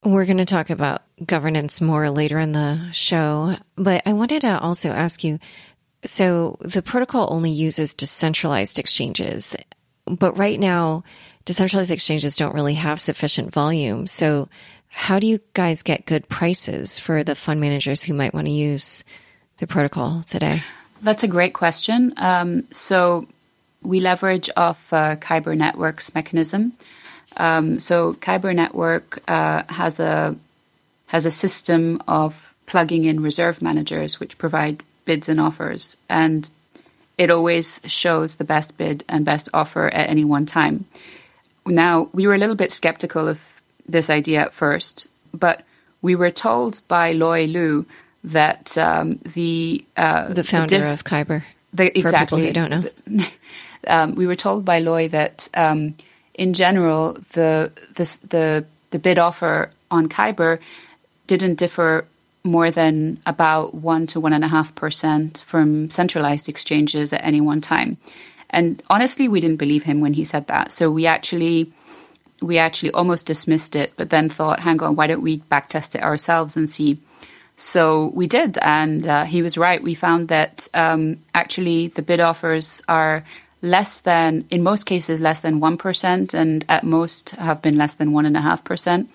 [0.03, 4.59] We're going to talk about governance more later in the show, but I wanted to
[4.59, 5.39] also ask you
[6.03, 9.55] so the protocol only uses decentralized exchanges,
[10.05, 11.03] but right now,
[11.45, 14.07] decentralized exchanges don't really have sufficient volume.
[14.07, 14.49] So
[14.89, 18.51] how do you guys get good prices for the fund managers who might want to
[18.51, 19.03] use
[19.57, 20.61] the protocol today?
[21.03, 22.13] That's a great question.
[22.15, 23.27] Um, so
[23.81, 26.73] we leverage off uh, Kyber Network's mechanism.
[27.35, 30.35] Um, so Kyber Network uh, has a
[31.07, 36.49] has a system of plugging in reserve managers, which provide bids and offers, and
[37.17, 40.85] it always shows the best bid and best offer at any one time.
[41.65, 43.39] Now, we were a little bit skeptical of
[43.87, 45.63] this idea at first, but
[46.01, 47.85] we were told by Loi Lu
[48.23, 51.43] that um, the uh, the founder the diff- of Kyber.
[51.73, 52.41] The, exactly.
[52.41, 53.25] For people who don't know,
[53.87, 55.95] um, we were told by Loi that um,
[56.33, 60.59] in general the, the the the bid offer on Kyber
[61.27, 62.05] didn't differ
[62.43, 67.41] more than about one to one and a half percent from centralized exchanges at any
[67.41, 67.97] one time.
[68.49, 70.71] And honestly, we didn't believe him when he said that.
[70.71, 71.71] So we actually
[72.41, 76.03] we actually almost dismissed it, but then thought, hang on, why don't we backtest it
[76.03, 76.99] ourselves and see?
[77.55, 79.81] So we did, and uh, he was right.
[79.81, 83.23] We found that um, actually the bid offers are
[83.61, 88.11] less than, in most cases, less than 1%, and at most have been less than
[88.11, 89.07] 1.5%.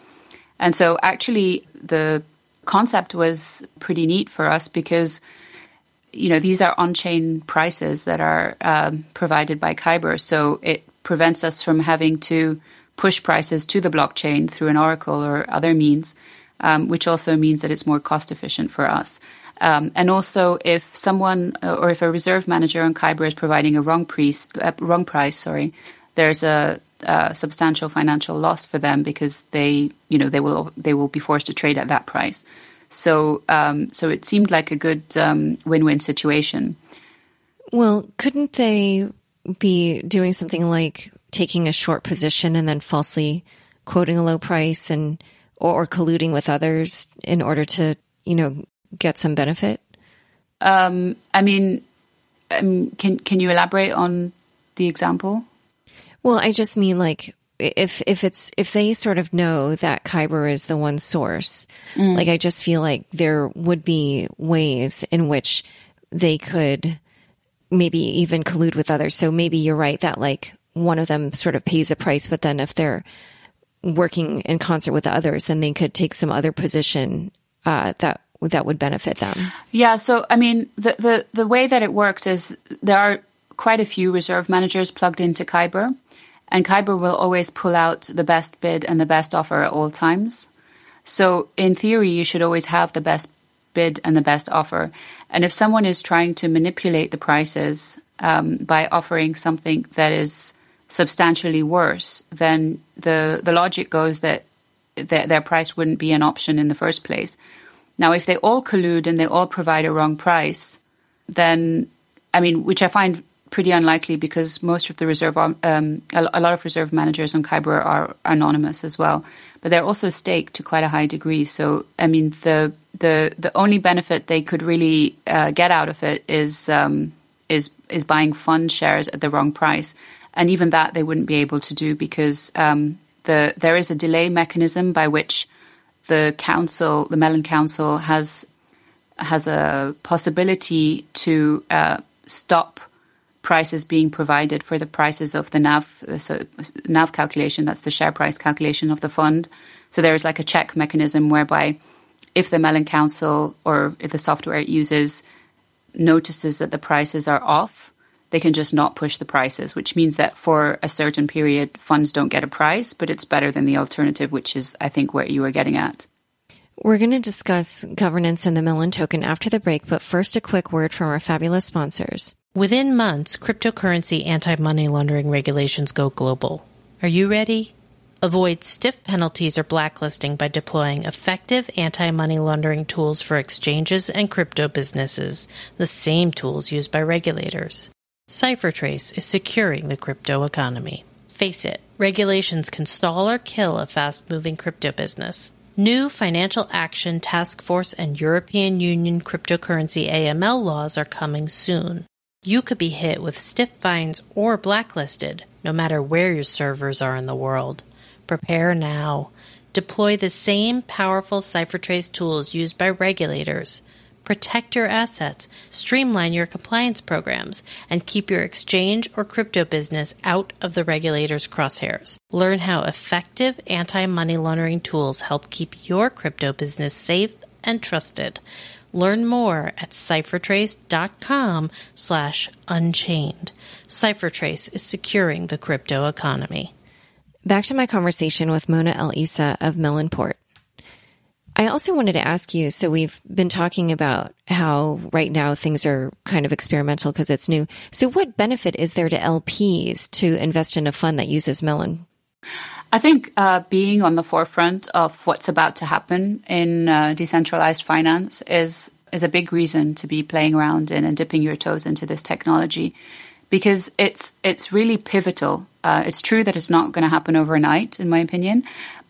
[0.58, 2.22] And so actually the
[2.64, 5.20] concept was pretty neat for us because
[6.12, 11.44] you know these are on-chain prices that are um, provided by Kyber, so it prevents
[11.44, 12.60] us from having to
[12.96, 16.16] push prices to the blockchain through an oracle or other means,
[16.60, 19.20] um, which also means that it's more cost efficient for us.
[19.60, 23.76] Um, and also, if someone uh, or if a reserve manager on Kyber is providing
[23.76, 25.72] a wrong price, uh, wrong price, sorry,
[26.14, 30.94] there's a, a, substantial financial loss for them because they, you know, they will they
[30.94, 32.44] will be forced to trade at that price.
[32.88, 36.76] So um, so it seemed like a good um, win-win situation.
[37.72, 39.08] Well, couldn't they
[39.58, 43.44] be doing something like taking a short position and then falsely
[43.84, 45.22] quoting a low price and
[45.58, 48.64] or, or colluding with others in order to you know
[48.96, 49.80] get some benefit?
[50.60, 51.84] Um, I mean,
[52.50, 54.32] um, can can you elaborate on
[54.76, 55.44] the example?
[56.22, 60.50] Well, I just mean like if if it's if they sort of know that Kyber
[60.50, 62.16] is the one source, mm.
[62.16, 65.64] like I just feel like there would be ways in which
[66.10, 66.98] they could
[67.70, 69.14] maybe even collude with others.
[69.14, 72.42] So maybe you're right that like one of them sort of pays a price, but
[72.42, 73.04] then if they're
[73.82, 77.30] working in concert with others, then they could take some other position
[77.64, 79.36] uh, that that would benefit them.
[79.72, 79.96] Yeah.
[79.96, 83.20] So I mean, the the the way that it works is there are
[83.56, 85.94] quite a few reserve managers plugged into Kyber,
[86.48, 89.90] and Kyber will always pull out the best bid and the best offer at all
[89.90, 90.48] times.
[91.04, 93.30] So in theory, you should always have the best
[93.74, 94.90] bid and the best offer.
[95.30, 100.52] And if someone is trying to manipulate the prices um, by offering something that is
[100.88, 104.44] substantially worse, then the the logic goes that
[104.96, 107.36] th- their price wouldn't be an option in the first place.
[107.98, 110.78] Now, if they all collude and they all provide a wrong price,
[111.28, 111.90] then
[112.32, 116.52] I mean, which I find pretty unlikely because most of the reserve, um, a, lot
[116.52, 119.24] of reserve managers on Kyber are anonymous as well,
[119.60, 121.44] but they're also staked to quite a high degree.
[121.44, 126.02] So, I mean, the the the only benefit they could really uh, get out of
[126.02, 127.12] it is um,
[127.48, 129.94] is is buying fund shares at the wrong price,
[130.38, 133.94] and even that they wouldn't be able to do because um, the there is a
[133.94, 135.48] delay mechanism by which
[136.06, 138.46] the council, the Melon Council, has
[139.18, 142.80] has a possibility to uh, stop
[143.42, 146.46] prices being provided for the prices of the NAV, so
[146.86, 149.48] NAV calculation, that's the share price calculation of the fund.
[149.90, 151.78] So there is like a check mechanism whereby
[152.34, 155.24] if the Melon Council or if the software it uses
[155.94, 157.92] notices that the prices are off,
[158.30, 162.12] they can just not push the prices, which means that for a certain period, funds
[162.12, 165.30] don't get a price, but it's better than the alternative, which is, I think, what
[165.30, 166.06] you were getting at.
[166.82, 170.40] We're going to discuss governance and the Melon token after the break, but first, a
[170.40, 172.36] quick word from our fabulous sponsors.
[172.54, 176.64] Within months, cryptocurrency anti money laundering regulations go global.
[177.02, 177.74] Are you ready?
[178.22, 184.30] Avoid stiff penalties or blacklisting by deploying effective anti money laundering tools for exchanges and
[184.30, 187.90] crypto businesses, the same tools used by regulators.
[188.28, 191.04] CipherTrace is securing the crypto economy.
[191.28, 195.50] Face it, regulations can stall or kill a fast moving crypto business.
[195.76, 202.04] New Financial Action Task Force and European Union cryptocurrency AML laws are coming soon
[202.48, 207.16] you could be hit with stiff fines or blacklisted, no matter where your servers are
[207.16, 207.82] in the world.
[208.26, 209.30] Prepare now.
[209.72, 213.82] Deploy the same powerful CipherTrace tools used by regulators.
[214.28, 220.52] Protect your assets, streamline your compliance programs, and keep your exchange or crypto business out
[220.60, 222.18] of the regulators' crosshairs.
[222.30, 228.38] Learn how effective anti money laundering tools help keep your crypto business safe and trusted.
[228.92, 233.52] Learn more at ciphertrace.com slash unchained.
[233.86, 236.74] CipherTrace is securing the crypto economy.
[237.46, 240.34] Back to my conversation with Mona El Isa of Melonport.
[241.58, 245.84] I also wanted to ask you so we've been talking about how right now things
[245.84, 247.66] are kind of experimental because it's new.
[247.90, 252.06] So, what benefit is there to LPs to invest in a fund that uses Melon?
[252.92, 257.82] I think uh, being on the forefront of what's about to happen in uh, decentralized
[257.82, 261.86] finance is is a big reason to be playing around in and dipping your toes
[261.86, 262.94] into this technology,
[263.50, 265.66] because it's it's really pivotal.
[265.82, 268.62] Uh, it's true that it's not going to happen overnight, in my opinion,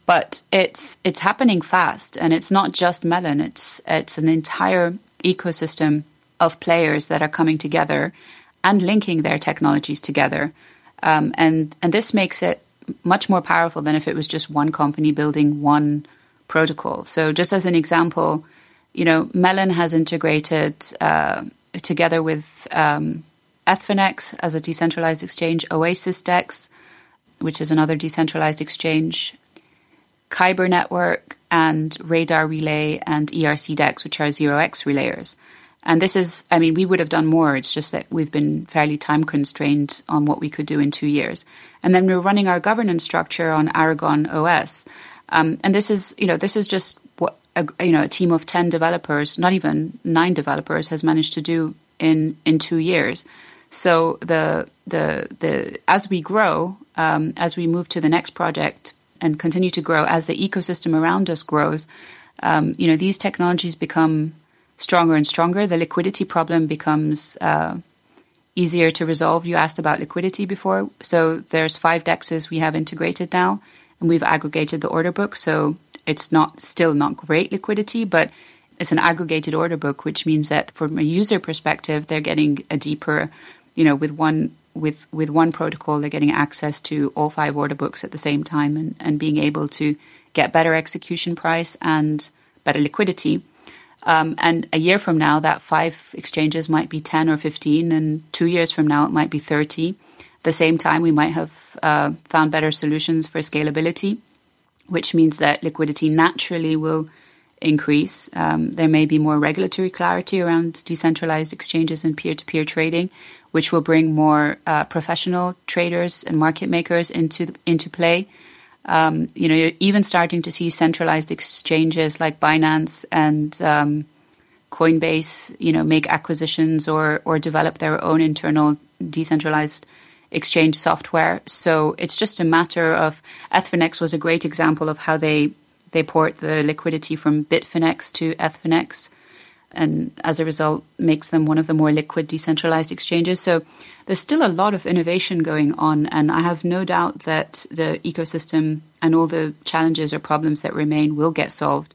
[0.09, 3.42] but it's it's happening fast, and it's not just Melon.
[3.42, 6.03] It's it's an entire ecosystem
[6.40, 8.14] of players that are coming together
[8.64, 10.51] and linking their technologies together,
[11.03, 12.62] um, and and this makes it
[13.05, 16.07] much more powerful than if it was just one company building one
[16.49, 17.05] protocol.
[17.05, 18.47] So, just as an example,
[18.94, 21.44] you know, Melon has integrated uh,
[21.83, 23.25] together with um,
[23.66, 26.71] Ethfinex as a decentralized exchange, Oasis Dex,
[27.40, 29.35] which is another decentralized exchange,
[30.31, 35.37] Kyber Network, and Radar Relay and ERC Dex, which are zero X relayers.
[35.83, 37.57] And this is, I mean, we would have done more.
[37.57, 41.07] It's just that we've been fairly time constrained on what we could do in two
[41.07, 41.47] years.
[41.83, 44.85] And then we're running our governance structure on Aragon OS.
[45.31, 48.33] Um, and this is, you know, this is just what, a, you know, a team
[48.33, 53.25] of 10 developers, not even nine developers has managed to do in, in two years.
[53.71, 58.95] So the, the, the, as we grow, um, as we move to the next project
[59.21, 61.87] and continue to grow, as the ecosystem around us grows,
[62.43, 64.35] um, you know, these technologies become
[64.77, 65.67] stronger and stronger.
[65.67, 67.77] The liquidity problem becomes uh,
[68.55, 69.47] easier to resolve.
[69.47, 70.89] You asked about liquidity before.
[71.03, 73.61] So there's five dexes we have integrated now,
[74.01, 75.37] and we've aggregated the order book.
[75.37, 78.31] So it's not still not great liquidity, but
[78.79, 82.77] it's an aggregated order book, which means that from a user perspective, they're getting a
[82.77, 83.31] deeper,
[83.75, 87.75] you know, with one with with one protocol, they're getting access to all five order
[87.77, 89.97] books at the same time and, and being able to
[90.35, 92.31] get better execution price and
[92.64, 93.43] better liquidity.
[94.05, 98.23] Um, and a year from now, that five exchanges might be 10 or 15, and
[98.33, 99.91] two years from now, it might be 30.
[99.91, 99.97] At
[100.45, 104.19] the same time, we might have uh, found better solutions for scalability.
[104.89, 107.09] which means that liquidity naturally will
[107.62, 108.31] increase.
[108.35, 113.11] Um, there may be more regulatory clarity around decentralized exchanges and peer to peer trading,
[113.53, 118.28] which will bring more uh, professional traders and market makers into into play.
[118.84, 124.07] Um, you know, you're even starting to see centralized exchanges like Binance and um,
[124.70, 128.76] Coinbase, you know, make acquisitions or or develop their own internal
[129.11, 129.86] decentralized
[130.30, 131.40] exchange software.
[131.46, 133.22] So it's just a matter of
[133.53, 135.53] Ethfinex was a great example of how they
[135.92, 139.09] they port the liquidity from Bitfinex to Ethfinex,
[139.73, 143.41] and as a result, makes them one of the more liquid decentralized exchanges.
[143.41, 143.62] So
[144.07, 148.01] there's still a lot of innovation going on, and I have no doubt that the
[148.05, 151.95] ecosystem and all the challenges or problems that remain will get solved.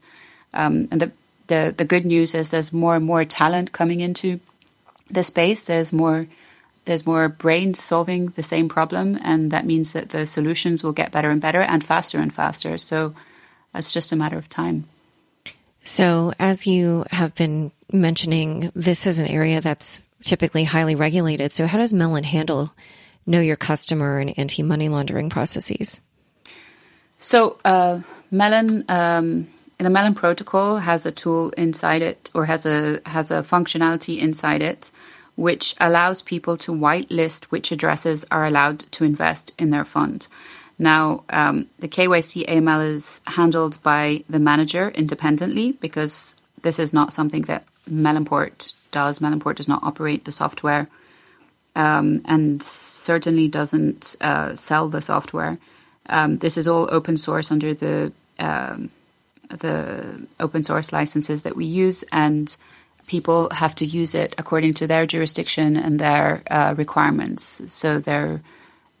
[0.52, 1.12] Um, and the,
[1.48, 4.38] the the good news is there's more and more talent coming into
[5.10, 5.62] the space.
[5.62, 6.26] There's more
[6.84, 11.12] there's more brains solving the same problem, and that means that the solutions will get
[11.12, 12.78] better and better and faster and faster.
[12.78, 13.14] So
[13.74, 14.84] it's just a matter of time.
[15.84, 21.52] So, as you have been mentioning, this is an area that's typically highly regulated.
[21.52, 22.72] So, how does Melon handle
[23.26, 26.00] know your customer and anti money laundering processes?
[27.18, 29.46] So, uh, Melon, um,
[29.78, 34.62] the Melon protocol has a tool inside it, or has a has a functionality inside
[34.62, 34.90] it,
[35.36, 40.28] which allows people to whitelist which addresses are allowed to invest in their fund.
[40.78, 47.12] Now, um, the KYC AML is handled by the manager independently because this is not
[47.12, 49.20] something that Melonport does.
[49.20, 50.88] Melonport does not operate the software
[51.76, 55.58] um, and certainly doesn't uh, sell the software.
[56.06, 58.90] Um, this is all open source under the um,
[59.48, 62.56] the open source licenses that we use, and
[63.06, 67.60] people have to use it according to their jurisdiction and their uh, requirements.
[67.66, 68.40] So they're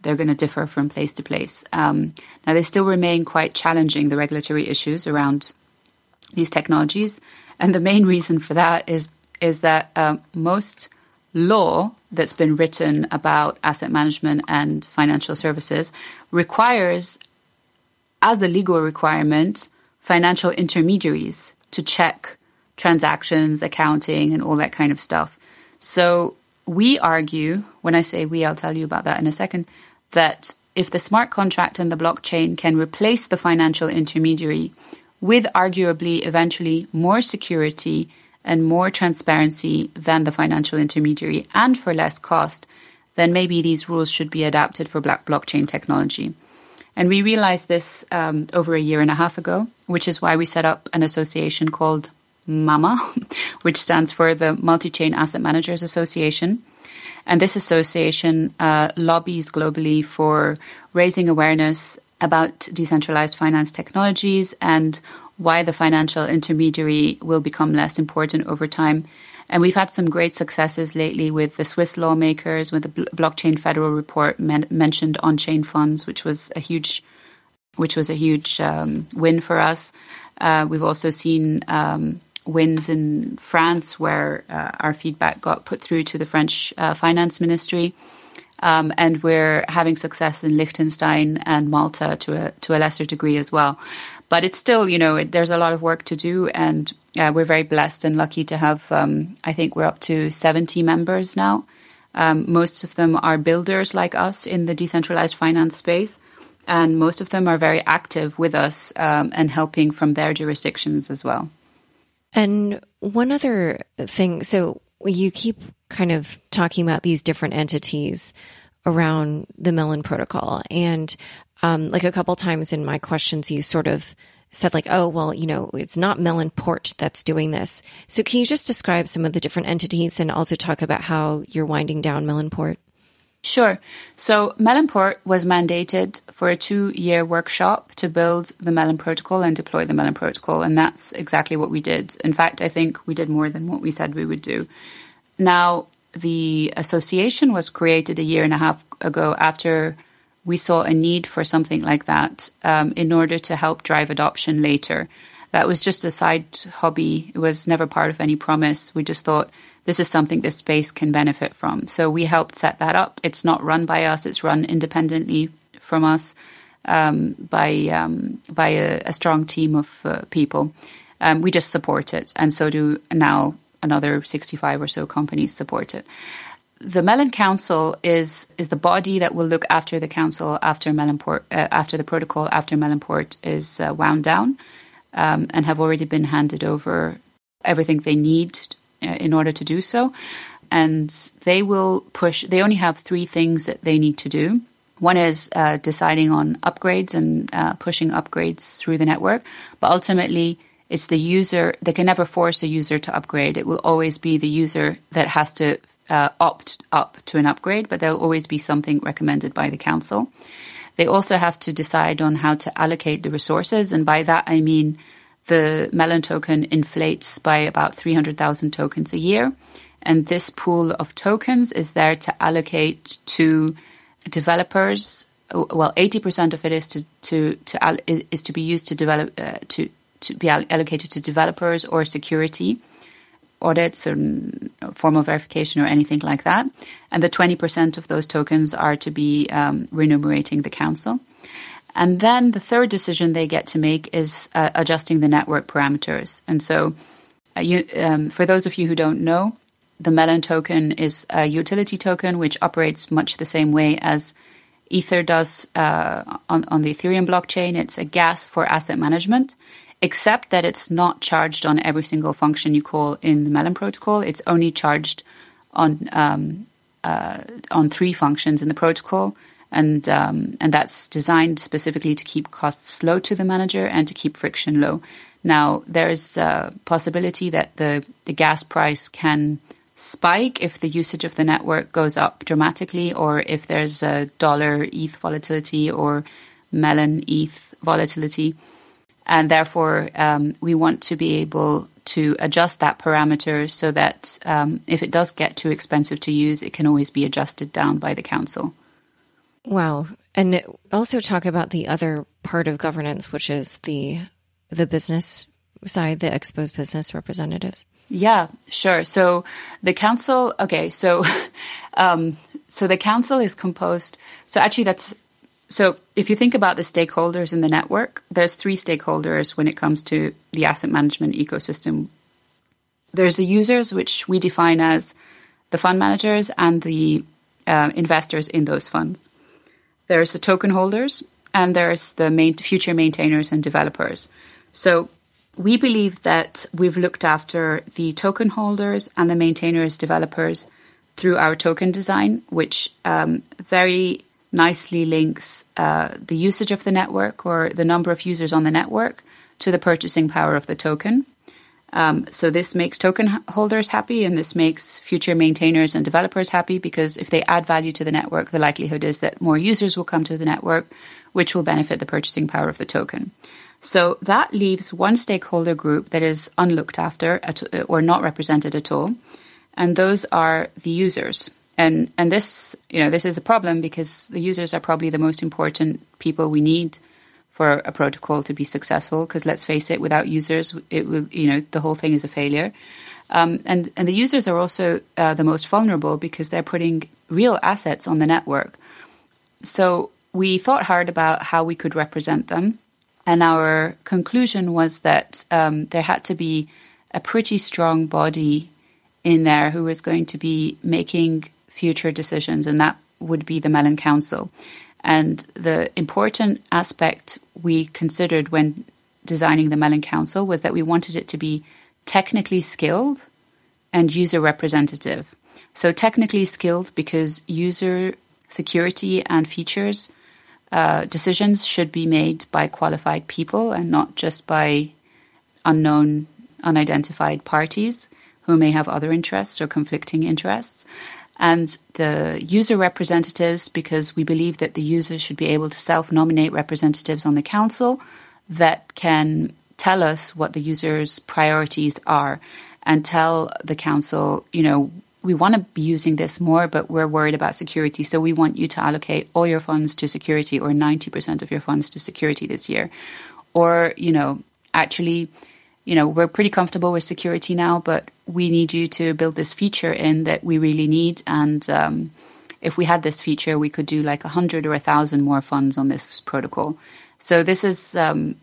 [0.04, 1.64] they're going to differ from place to place.
[1.72, 2.14] Um,
[2.46, 5.52] now, they still remain quite challenging, the regulatory issues around
[6.34, 7.20] these technologies.
[7.58, 9.08] And the main reason for that is,
[9.40, 10.88] is that um, most
[11.32, 15.92] law that's been written about asset management and financial services
[16.30, 17.18] requires,
[18.22, 19.68] as a legal requirement,
[20.00, 22.36] financial intermediaries to check
[22.76, 25.38] transactions, accounting, and all that kind of stuff.
[25.78, 26.36] So
[26.66, 29.66] we argue, when I say we, I'll tell you about that in a second,
[30.12, 34.72] that if the smart contract and the blockchain can replace the financial intermediary
[35.20, 38.08] with arguably eventually more security
[38.44, 42.66] and more transparency than the financial intermediary and for less cost,
[43.14, 46.34] then maybe these rules should be adapted for black blockchain technology.
[46.96, 50.36] And we realized this um, over a year and a half ago, which is why
[50.36, 52.10] we set up an association called
[52.46, 52.96] MAMA,
[53.62, 56.62] which stands for the Multi Chain Asset Managers Association.
[57.26, 60.56] And this association uh, lobbies globally for
[60.92, 65.00] raising awareness about decentralized finance technologies and
[65.36, 69.04] why the financial intermediary will become less important over time.
[69.48, 73.90] And we've had some great successes lately with the Swiss lawmakers, with the blockchain federal
[73.90, 77.02] report men- mentioned on-chain funds, which was a huge,
[77.76, 79.92] which was a huge um, win for us.
[80.40, 86.04] Uh, we've also seen um, wins in France, where uh, our feedback got put through
[86.04, 87.94] to the French uh, finance ministry.
[88.62, 93.36] Um, and we're having success in Liechtenstein and Malta to a to a lesser degree
[93.36, 93.78] as well.
[94.28, 97.30] But it's still, you know, it, there's a lot of work to do, and uh,
[97.34, 98.90] we're very blessed and lucky to have.
[98.90, 101.66] Um, I think we're up to 70 members now.
[102.14, 106.12] Um, most of them are builders like us in the decentralized finance space,
[106.66, 111.10] and most of them are very active with us um, and helping from their jurisdictions
[111.10, 111.50] as well.
[112.34, 118.32] And one other thing, so you keep kind of talking about these different entities
[118.86, 120.62] around the Melon protocol.
[120.70, 121.14] And
[121.62, 124.14] um, like a couple times in my questions, you sort of
[124.50, 127.82] said like, oh, well, you know, it's not Melonport that's doing this.
[128.08, 131.44] So can you just describe some of the different entities and also talk about how
[131.48, 132.76] you're winding down Melonport?
[133.44, 133.78] Sure.
[134.16, 139.54] So Melonport was mandated for a two year workshop to build the Melon protocol and
[139.54, 140.62] deploy the Melon protocol.
[140.62, 142.16] And that's exactly what we did.
[142.24, 144.66] In fact, I think we did more than what we said we would do.
[145.38, 149.94] Now, the association was created a year and a half ago after
[150.46, 154.62] we saw a need for something like that um, in order to help drive adoption
[154.62, 155.06] later.
[155.50, 157.30] That was just a side hobby.
[157.34, 158.94] It was never part of any promise.
[158.94, 159.50] We just thought
[159.84, 161.88] this is something this space can benefit from.
[161.88, 163.20] So we helped set that up.
[163.22, 166.34] It's not run by us; it's run independently from us
[166.84, 170.72] um, by um, by a, a, strong team of uh, people.
[171.20, 175.94] Um, we just support it, and so do now another 65 or so companies support
[175.94, 176.06] it.
[176.80, 181.42] the Melon Council is is the body that will look after the council after Melonport
[181.50, 184.58] uh, after the protocol after Melonport is uh, wound down,
[185.12, 187.18] um, and have already been handed over
[187.64, 188.58] everything they need
[189.04, 190.12] in order to do so.
[190.70, 192.44] And they will push.
[192.48, 194.60] They only have three things that they need to do.
[194.98, 199.42] One is uh, deciding on upgrades and uh, pushing upgrades through the network,
[199.80, 201.74] but ultimately it's the user.
[201.82, 203.56] They can never force a user to upgrade.
[203.56, 205.78] It will always be the user that has to
[206.08, 210.30] uh, opt up to an upgrade, but there'll always be something recommended by the council.
[210.96, 214.60] They also have to decide on how to allocate the resources, and by that I
[214.60, 214.98] mean
[215.46, 219.52] the Melon token inflates by about 300,000 tokens a year.
[220.02, 223.74] And this pool of tokens is there to allocate to
[224.28, 225.26] developers.
[225.52, 229.58] Well, 80% of it is to, to, to is to be used to develop, uh,
[229.68, 229.88] to,
[230.20, 232.78] to be allocated to developers or security
[233.62, 234.16] audits or
[234.94, 236.66] formal verification or anything like that.
[237.10, 241.18] And the 20% of those tokens are to be um, remunerating the council.
[241.94, 246.42] And then the third decision they get to make is uh, adjusting the network parameters.
[246.48, 246.94] And so,
[247.56, 249.56] uh, you, um, for those of you who don't know,
[250.00, 254.34] the Melon token is a utility token which operates much the same way as
[254.90, 257.76] Ether does uh, on, on the Ethereum blockchain.
[257.76, 259.54] It's a gas for asset management
[260.02, 264.20] except that it's not charged on every single function you call in the Melon protocol.
[264.20, 265.22] It's only charged
[265.72, 266.66] on um,
[267.02, 267.38] uh,
[267.70, 269.34] on three functions in the protocol,
[269.74, 274.14] and um, and that's designed specifically to keep costs low to the manager and to
[274.14, 275.02] keep friction low.
[275.42, 279.58] Now there's a possibility that the the gas price can
[279.96, 284.86] spike if the usage of the network goes up dramatically, or if there's a dollar
[284.92, 286.24] ETH volatility or
[286.72, 288.54] Melon ETH volatility.
[289.26, 294.80] And therefore, um, we want to be able to adjust that parameter so that um,
[294.86, 298.14] if it does get too expensive to use, it can always be adjusted down by
[298.14, 298.74] the council.
[299.64, 300.06] Wow.
[300.34, 300.62] And
[300.92, 304.20] also talk about the other part of governance, which is the
[304.70, 305.46] the business
[305.86, 307.86] side, the exposed business representatives.
[308.08, 309.04] Yeah, sure.
[309.04, 309.44] So
[309.82, 311.24] the council, okay, so
[311.94, 312.36] um,
[312.68, 314.18] so the council is composed.
[314.46, 315.14] So actually, that's
[315.68, 319.76] so if you think about the stakeholders in the network, there's three stakeholders when it
[319.76, 322.08] comes to the asset management ecosystem.
[323.12, 325.14] There's the users, which we define as
[325.70, 327.24] the fund managers and the
[327.66, 329.28] uh, investors in those funds.
[330.06, 334.28] There's the token holders, and there's the main, future maintainers and developers.
[334.72, 335.08] So
[335.56, 340.66] we believe that we've looked after the token holders and the maintainers, developers
[341.16, 347.46] through our token design, which um, very nicely links uh, the usage of the network
[347.46, 349.22] or the number of users on the network
[349.60, 351.24] to the purchasing power of the token.
[351.94, 356.78] Um, so this makes token holders happy and this makes future maintainers and developers happy
[356.78, 360.04] because if they add value to the network, the likelihood is that more users will
[360.04, 360.90] come to the network,
[361.32, 363.30] which will benefit the purchasing power of the token.
[363.80, 368.90] So that leaves one stakeholder group that is unlooked after at, or not represented at
[368.90, 369.14] all.
[369.74, 374.28] And those are the users and and this you know this is a problem because
[374.28, 376.98] the users are probably the most important people we need
[377.54, 381.46] for a protocol to be successful because let's face it without users it will you
[381.48, 382.72] know the whole thing is a failure
[383.30, 387.58] um, and and the users are also uh, the most vulnerable because they're putting real
[387.62, 388.76] assets on the network
[389.62, 392.78] so we thought hard about how we could represent them
[393.26, 396.68] and our conclusion was that um, there had to be
[397.12, 398.70] a pretty strong body
[399.22, 403.68] in there who was going to be making future decisions, and that would be the
[403.68, 404.50] Melon Council.
[405.04, 408.84] And the important aspect we considered when
[409.24, 411.62] designing the Melon Council was that we wanted it to be
[412.06, 413.20] technically skilled
[413.92, 415.34] and user representative.
[415.74, 418.14] So, technically skilled because user
[418.48, 420.10] security and features
[420.72, 424.92] uh, decisions should be made by qualified people and not just by
[425.64, 426.26] unknown,
[426.62, 428.08] unidentified parties
[428.42, 430.84] who may have other interests or conflicting interests
[431.38, 436.12] and the user representatives because we believe that the user should be able to self
[436.12, 438.00] nominate representatives on the council
[438.48, 442.40] that can tell us what the user's priorities are
[442.84, 444.90] and tell the council, you know,
[445.22, 448.04] we want to be using this more, but we're worried about security.
[448.04, 451.60] So we want you to allocate all your funds to security or 90% of your
[451.60, 452.90] funds to security this year.
[453.54, 454.42] Or, you know,
[454.74, 455.30] actually,
[455.84, 459.52] you know, we're pretty comfortable with security now, but we need you to build this
[459.52, 461.22] feature in that we really need.
[461.26, 462.10] And um,
[462.60, 465.42] if we had this feature, we could do like a hundred or a thousand more
[465.42, 466.78] funds on this protocol.
[467.18, 468.36] So this is um,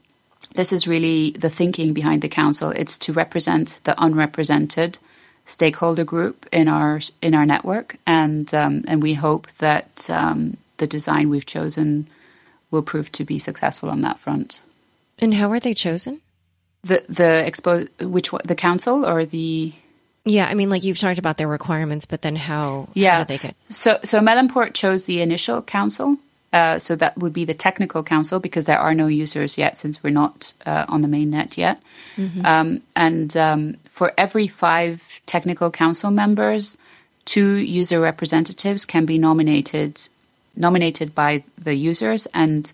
[0.54, 2.70] this is really the thinking behind the council.
[2.70, 5.00] It's to represent the unrepresented
[5.46, 10.88] stakeholder group in our in our network, and um, and we hope that um, the
[10.88, 12.08] design we've chosen
[12.70, 14.62] will prove to be successful on that front.
[15.20, 16.22] And how are they chosen?
[16.84, 19.74] The the expo which the council or the
[20.24, 22.90] yeah, I mean, like you've talked about their requirements, but then how?
[22.94, 23.56] Yeah, how they get?
[23.70, 26.18] So so Melonport chose the initial council.
[26.54, 30.04] Uh, so that would be the technical council because there are no users yet since
[30.04, 31.82] we're not uh, on the main net yet.
[32.18, 32.46] Mm-hmm.
[32.46, 36.78] Um, and um, for every five technical council members,
[37.24, 40.02] two user representatives can be nominated
[40.58, 42.72] nominated by the users and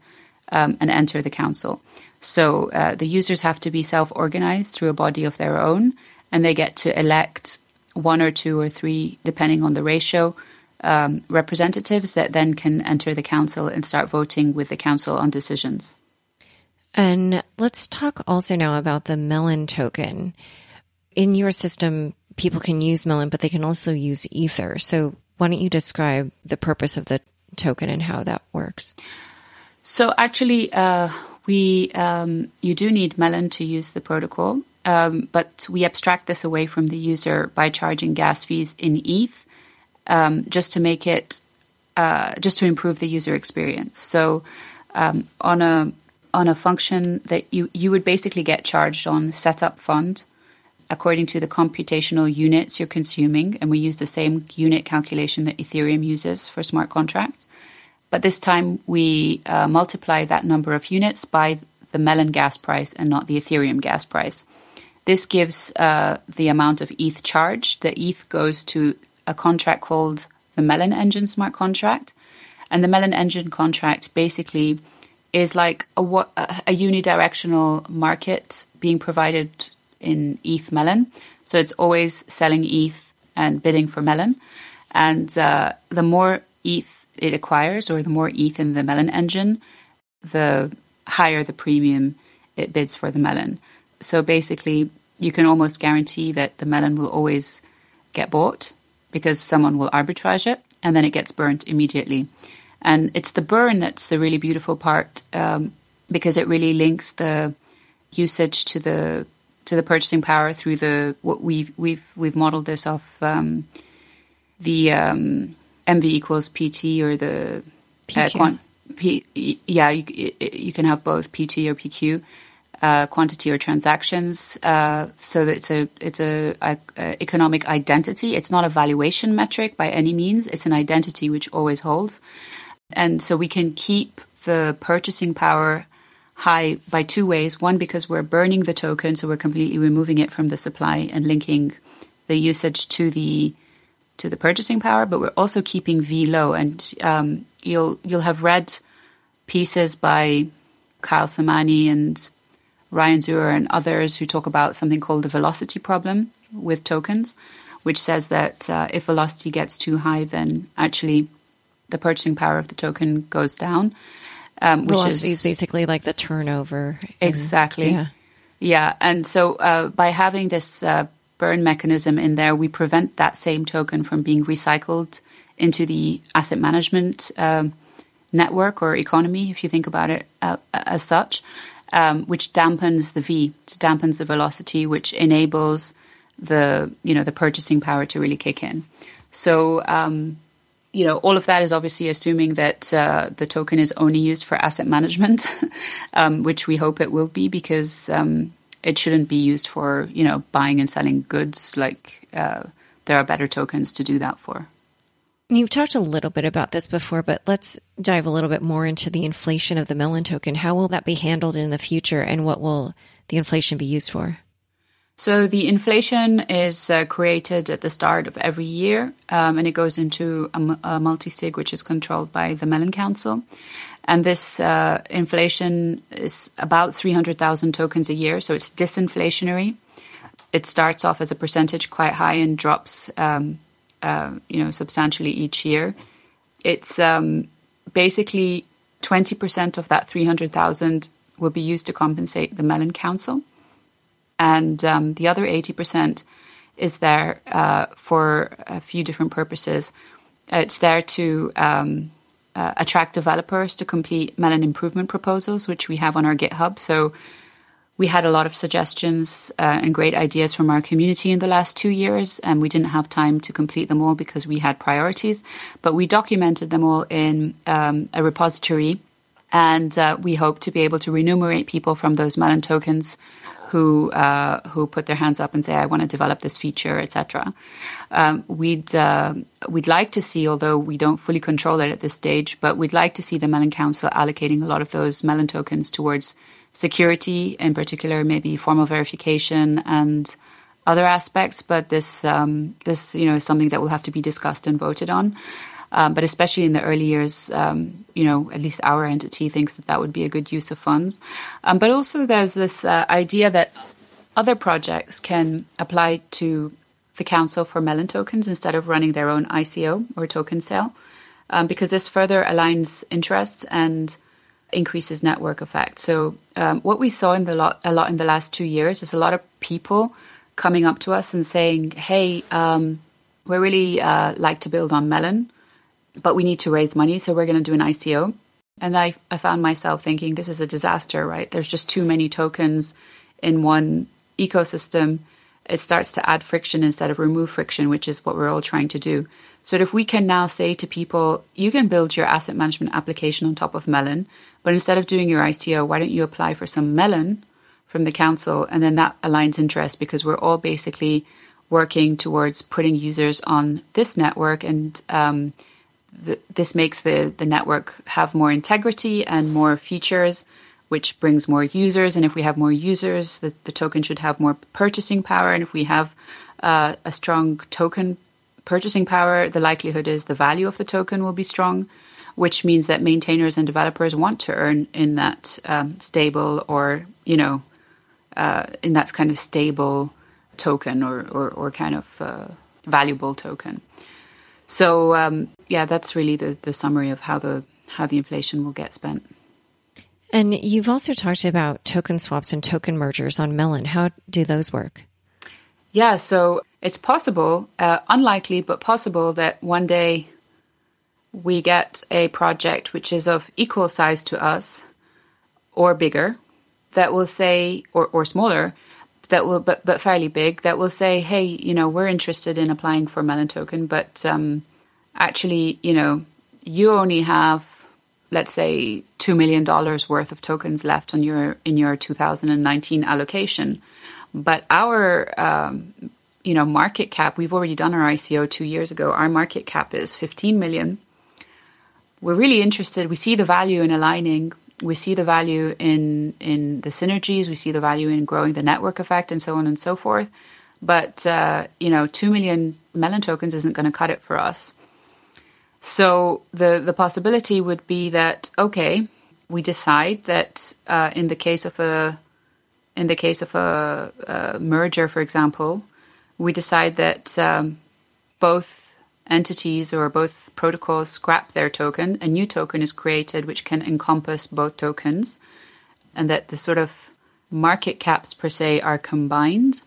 [0.51, 1.79] um, and enter the council.
[2.19, 5.93] So uh, the users have to be self organized through a body of their own,
[6.31, 7.59] and they get to elect
[7.93, 10.35] one or two or three, depending on the ratio,
[10.83, 15.29] um, representatives that then can enter the council and start voting with the council on
[15.29, 15.95] decisions.
[16.93, 20.33] And let's talk also now about the Melon token.
[21.15, 24.77] In your system, people can use Melon, but they can also use Ether.
[24.77, 27.21] So why don't you describe the purpose of the
[27.55, 28.93] token and how that works?
[29.83, 31.09] So actually, uh,
[31.47, 36.43] we um, you do need Melon to use the protocol, um, but we abstract this
[36.43, 39.45] away from the user by charging gas fees in ETH,
[40.07, 41.41] um, just to make it
[41.95, 43.99] uh, just to improve the user experience.
[43.99, 44.43] So
[44.93, 45.91] um, on a
[46.33, 50.23] on a function that you you would basically get charged on setup fund
[50.89, 55.57] according to the computational units you're consuming, and we use the same unit calculation that
[55.57, 57.47] Ethereum uses for smart contracts.
[58.09, 61.59] But this time we uh, multiply that number of units by
[61.91, 64.45] the Melon gas price and not the Ethereum gas price.
[65.05, 67.79] This gives uh, the amount of ETH charge.
[67.79, 68.95] The ETH goes to
[69.25, 72.13] a contract called the Melon Engine smart contract.
[72.69, 74.79] And the Melon Engine contract basically
[75.31, 81.11] is like a, a unidirectional market being provided in ETH Melon.
[81.45, 84.35] So it's always selling ETH and bidding for Melon.
[84.91, 89.61] And uh, the more ETH it acquires, or the more ETH in the Melon engine,
[90.31, 90.71] the
[91.07, 92.15] higher the premium
[92.55, 93.59] it bids for the Melon.
[93.99, 94.89] So basically,
[95.19, 97.61] you can almost guarantee that the Melon will always
[98.13, 98.73] get bought
[99.11, 102.27] because someone will arbitrage it and then it gets burnt immediately.
[102.81, 105.73] And it's the burn that's the really beautiful part um,
[106.11, 107.53] because it really links the
[108.11, 109.25] usage to the
[109.65, 113.67] to the purchasing power through the what we've we've we've modeled this off um,
[114.61, 115.55] the um,
[115.87, 117.63] MV equals PT or the
[118.15, 118.59] uh, quant,
[118.95, 119.25] P,
[119.65, 122.21] yeah you, you can have both PT or PQ
[122.81, 128.35] uh, quantity or transactions uh, so it's a it's a, a, a, economic identity.
[128.35, 130.47] It's not a valuation metric by any means.
[130.47, 132.21] It's an identity which always holds.
[132.91, 135.85] And so we can keep the purchasing power
[136.35, 137.59] high by two ways.
[137.59, 141.25] One, because we're burning the token, so we're completely removing it from the supply and
[141.25, 141.73] linking
[142.27, 143.53] the usage to the
[144.17, 146.53] to the purchasing power, but we're also keeping V low.
[146.53, 148.77] And um, you'll you'll have read
[149.45, 150.47] pieces by
[151.01, 152.29] Kyle Samani and
[152.91, 157.35] Ryan Zurrer and others who talk about something called the velocity problem with tokens,
[157.83, 161.27] which says that uh, if velocity gets too high, then actually
[161.89, 163.93] the purchasing power of the token goes down.
[164.61, 166.99] Um, which Velocity is, is basically like the turnover.
[167.21, 167.91] Exactly.
[167.91, 168.07] yeah.
[168.59, 168.95] Yeah.
[168.99, 171.07] And so uh, by having this uh,
[171.37, 175.21] burn mechanism in there, we prevent that same token from being recycled
[175.57, 177.73] into the asset management um,
[178.31, 181.43] network or economy, if you think about it uh, as such,
[181.93, 185.93] um, which dampens the V, dampens the velocity, which enables
[186.39, 188.83] the you know the purchasing power to really kick in.
[189.31, 190.37] So um,
[190.93, 194.45] you know, all of that is obviously assuming that uh, the token is only used
[194.45, 195.47] for asset management,
[196.13, 198.53] um, which we hope it will be because um,
[198.87, 201.75] it shouldn't be used for, you know, buying and selling goods.
[201.75, 202.63] Like uh,
[203.05, 204.65] there are better tokens to do that for.
[205.49, 208.85] You've talked a little bit about this before, but let's dive a little bit more
[208.85, 210.55] into the inflation of the Melon token.
[210.55, 212.93] How will that be handled in the future, and what will
[213.27, 214.39] the inflation be used for?
[215.17, 219.71] So the inflation is uh, created at the start of every year, um, and it
[219.71, 223.41] goes into a, a multi-sig, which is controlled by the Melon Council.
[224.07, 229.75] And this uh, inflation is about 300,000 tokens a year, so it's disinflationary.
[230.53, 233.59] It starts off as a percentage quite high and drops, um,
[234.01, 235.93] uh, you know, substantially each year.
[236.63, 237.49] It's um,
[237.93, 238.65] basically
[239.01, 243.41] 20% of that 300,000 will be used to compensate the Melon Council
[244.39, 246.23] and um, the other 80%
[246.75, 249.91] is there uh, for a few different purposes.
[250.49, 252.11] It's there to um,
[252.57, 256.79] uh, attract developers to complete Melon improvement proposals, which we have on our GitHub.
[256.79, 257.13] So
[257.97, 261.47] we had a lot of suggestions uh, and great ideas from our community in the
[261.47, 264.79] last two years, and we didn't have time to complete them all because we had
[264.79, 265.43] priorities.
[265.83, 269.01] But we documented them all in um, a repository,
[269.51, 273.17] and uh, we hope to be able to remunerate people from those Melon tokens
[273.69, 276.99] who uh, who put their hands up and say, "I want to develop this feature,"
[276.99, 277.53] etc.
[278.11, 279.33] Um, we'd uh,
[279.69, 282.93] we'd like to see, although we don't fully control it at this stage, but we'd
[282.93, 286.35] like to see the Melon Council allocating a lot of those Melon tokens towards
[286.73, 290.35] security, in particular, maybe formal verification and
[290.85, 291.61] other aspects.
[291.61, 294.79] But this, um, this, you know, is something that will have to be discussed and
[294.79, 295.35] voted on.
[295.91, 299.75] Um, but especially in the early years, um, you know, at least our entity thinks
[299.75, 301.21] that that would be a good use of funds.
[301.63, 303.71] Um, but also, there's this uh, idea that
[304.35, 306.71] other projects can apply to
[307.17, 310.93] the council for Melon tokens instead of running their own ICO or token sale,
[311.49, 314.15] um, because this further aligns interests and
[314.71, 315.99] increases network effect.
[315.99, 319.01] So um, what we saw in the lot a lot in the last two years
[319.01, 320.13] is a lot of people
[320.55, 322.99] coming up to us and saying, "Hey, um,
[323.45, 325.49] we really uh, like to build on Melon,
[326.21, 328.33] but we need to raise money, so we're going to do an ICO."
[328.79, 331.49] And I, I found myself thinking, this is a disaster, right?
[331.49, 332.93] There's just too many tokens
[333.41, 334.07] in one
[334.37, 335.19] ecosystem.
[335.65, 338.89] It starts to add friction instead of remove friction, which is what we're all trying
[338.89, 339.27] to do.
[339.63, 343.47] So if we can now say to people, you can build your asset management application
[343.47, 344.27] on top of Melon,
[344.63, 347.43] but instead of doing your ICO, why don't you apply for some melon
[347.87, 348.65] from the council?
[348.69, 351.25] And then that aligns interest because we're all basically
[351.69, 355.51] working towards putting users on this network and um,
[356.21, 360.45] the, this makes the, the network have more integrity and more features,
[360.89, 362.15] which brings more users.
[362.15, 365.53] And if we have more users, the, the token should have more purchasing power.
[365.53, 366.15] And if we have
[366.63, 368.17] uh, a strong token
[368.65, 371.87] purchasing power, the likelihood is the value of the token will be strong
[372.37, 377.35] which means that maintainers and developers want to earn in that um, stable or, you
[377.35, 377.63] know,
[378.37, 380.13] uh, in that kind of stable
[380.55, 382.45] token or, or, or kind of uh,
[382.85, 383.81] valuable token.
[384.67, 388.73] So um, yeah, that's really the, the summary of how the how the inflation will
[388.73, 389.25] get spent.
[390.33, 393.85] And you've also talked about token swaps and token mergers on Melon.
[393.85, 395.03] How do those work?
[395.93, 400.27] Yeah, so it's possible, uh, unlikely but possible that one day
[401.31, 404.81] we get a project which is of equal size to us
[405.73, 406.37] or bigger
[406.91, 408.73] that will say or, or smaller
[409.29, 412.69] that will but, but fairly big that will say hey you know we're interested in
[412.69, 414.63] applying for melon token but um,
[415.15, 416.23] actually you know
[416.63, 417.65] you only have
[418.31, 423.81] let's say two million dollars worth of tokens left on your in your 2019 allocation
[424.33, 425.93] but our um,
[426.43, 429.93] you know market cap we've already done our ICO two years ago our market cap
[429.93, 430.97] is 15 million
[432.21, 433.09] we're really interested.
[433.09, 434.53] We see the value in aligning.
[434.81, 437.49] We see the value in in the synergies.
[437.49, 440.29] We see the value in growing the network effect, and so on and so forth.
[440.81, 444.73] But uh, you know, two million melon tokens isn't going to cut it for us.
[445.81, 449.07] So the the possibility would be that okay,
[449.49, 452.19] we decide that uh, in the case of a
[452.95, 455.83] in the case of a, a merger, for example,
[456.37, 457.79] we decide that um,
[458.39, 458.86] both
[459.29, 464.47] entities or both protocols scrap their token, a new token is created which can encompass
[464.47, 465.39] both tokens,
[466.15, 466.91] and that the sort of
[467.51, 469.81] market caps per se are combined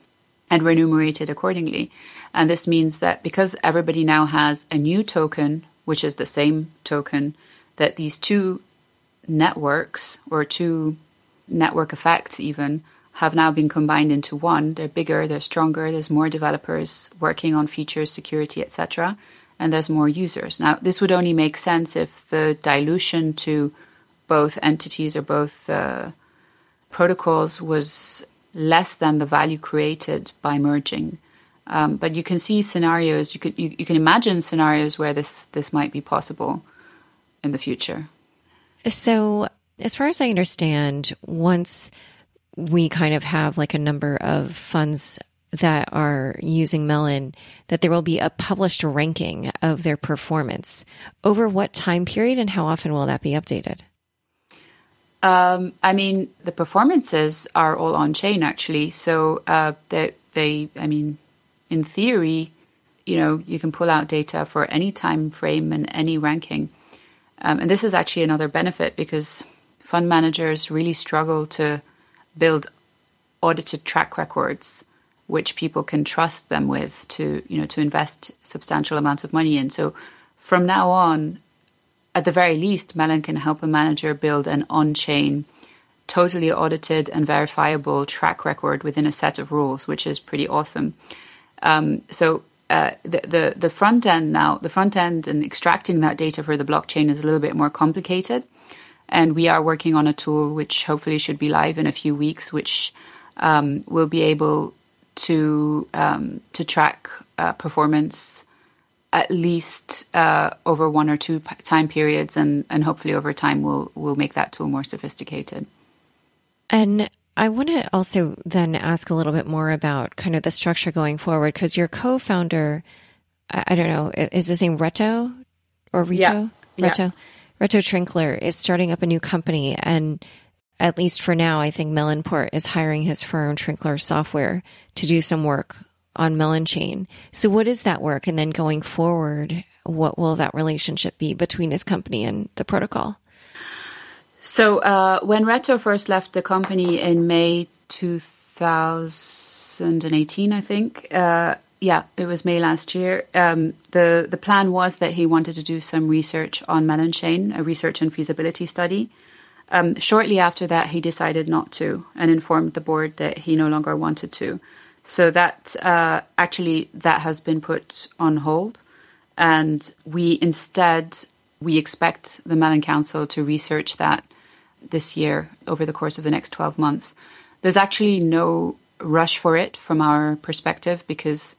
[0.51, 1.91] and remunerated accordingly.
[2.35, 6.71] And this means that because everybody now has a new token, which is the same
[6.85, 7.35] token,
[7.77, 8.61] that these two
[9.27, 10.97] networks or two
[11.49, 12.83] network effects even
[13.13, 14.75] have now been combined into one.
[14.75, 19.17] They're bigger, they're stronger, there's more developers working on features, security, etc.
[19.59, 20.61] And there's more users.
[20.61, 23.73] Now, this would only make sense if the dilution to
[24.27, 26.13] both entities or both uh,
[26.91, 31.19] protocols was less than the value created by merging.
[31.67, 33.35] Um, but you can see scenarios.
[33.35, 36.65] You could you, you can imagine scenarios where this this might be possible
[37.45, 38.09] in the future.
[38.89, 39.49] So,
[39.79, 41.91] as far as I understand, once
[42.69, 45.19] we kind of have like a number of funds
[45.53, 47.35] that are using Melon,
[47.69, 50.85] that there will be a published ranking of their performance.
[51.25, 53.81] Over what time period and how often will that be updated?
[55.23, 58.91] Um, I mean, the performances are all on chain actually.
[58.91, 61.19] So uh, they, they, I mean,
[61.69, 62.53] in theory,
[63.05, 66.71] you know, you can pull out data for any time frame and any ranking.
[67.43, 69.45] Um, and this is actually another benefit because
[69.81, 71.83] fund managers really struggle to
[72.37, 72.71] build
[73.43, 74.85] audited track records
[75.27, 79.57] which people can trust them with to you know to invest substantial amounts of money
[79.57, 79.95] in so
[80.39, 81.39] from now on
[82.15, 85.45] at the very least melon can help a manager build an on-chain
[86.11, 90.93] totally audited and verifiable track record within a set of rules, which is pretty awesome.
[91.63, 96.17] Um, so uh, the, the, the front end now, the front end and extracting that
[96.17, 98.43] data for the blockchain is a little bit more complicated.
[99.11, 102.15] And we are working on a tool which hopefully should be live in a few
[102.15, 102.95] weeks, which
[103.37, 104.73] um, will be able
[105.17, 108.45] to um, to track uh, performance
[109.13, 113.91] at least uh, over one or two time periods, and, and hopefully over time we'll
[113.95, 115.67] we'll make that tool more sophisticated.
[116.69, 120.51] And I want to also then ask a little bit more about kind of the
[120.51, 122.85] structure going forward because your co-founder,
[123.51, 125.35] I, I, don't know, is his name Reto
[125.93, 126.51] or Rito?
[126.77, 126.91] Yeah.
[126.91, 126.99] Reto.
[126.99, 127.11] Yeah.
[127.61, 130.25] Reto Trinkler is starting up a new company and
[130.81, 134.63] at least for now, I think Melonport is hiring his firm Trinkler Software
[134.95, 135.77] to do some work
[136.17, 137.07] on Melon Chain.
[137.33, 138.27] So what is that work?
[138.27, 143.19] And then going forward, what will that relationship be between his company and the protocol?
[144.41, 152.05] So uh, when Reto first left the company in May 2018, I think, uh, yeah,
[152.17, 153.25] it was May last year.
[153.35, 157.53] Um, the the plan was that he wanted to do some research on Melon Chain,
[157.53, 159.09] a research and feasibility study.
[159.71, 163.69] Um, shortly after that, he decided not to and informed the board that he no
[163.69, 164.61] longer wanted to.
[165.05, 168.79] So that uh, actually that has been put on hold,
[169.39, 171.17] and we instead
[171.61, 174.25] we expect the Melon Council to research that
[174.91, 177.15] this year over the course of the next 12 months.
[177.63, 181.57] There's actually no rush for it from our perspective because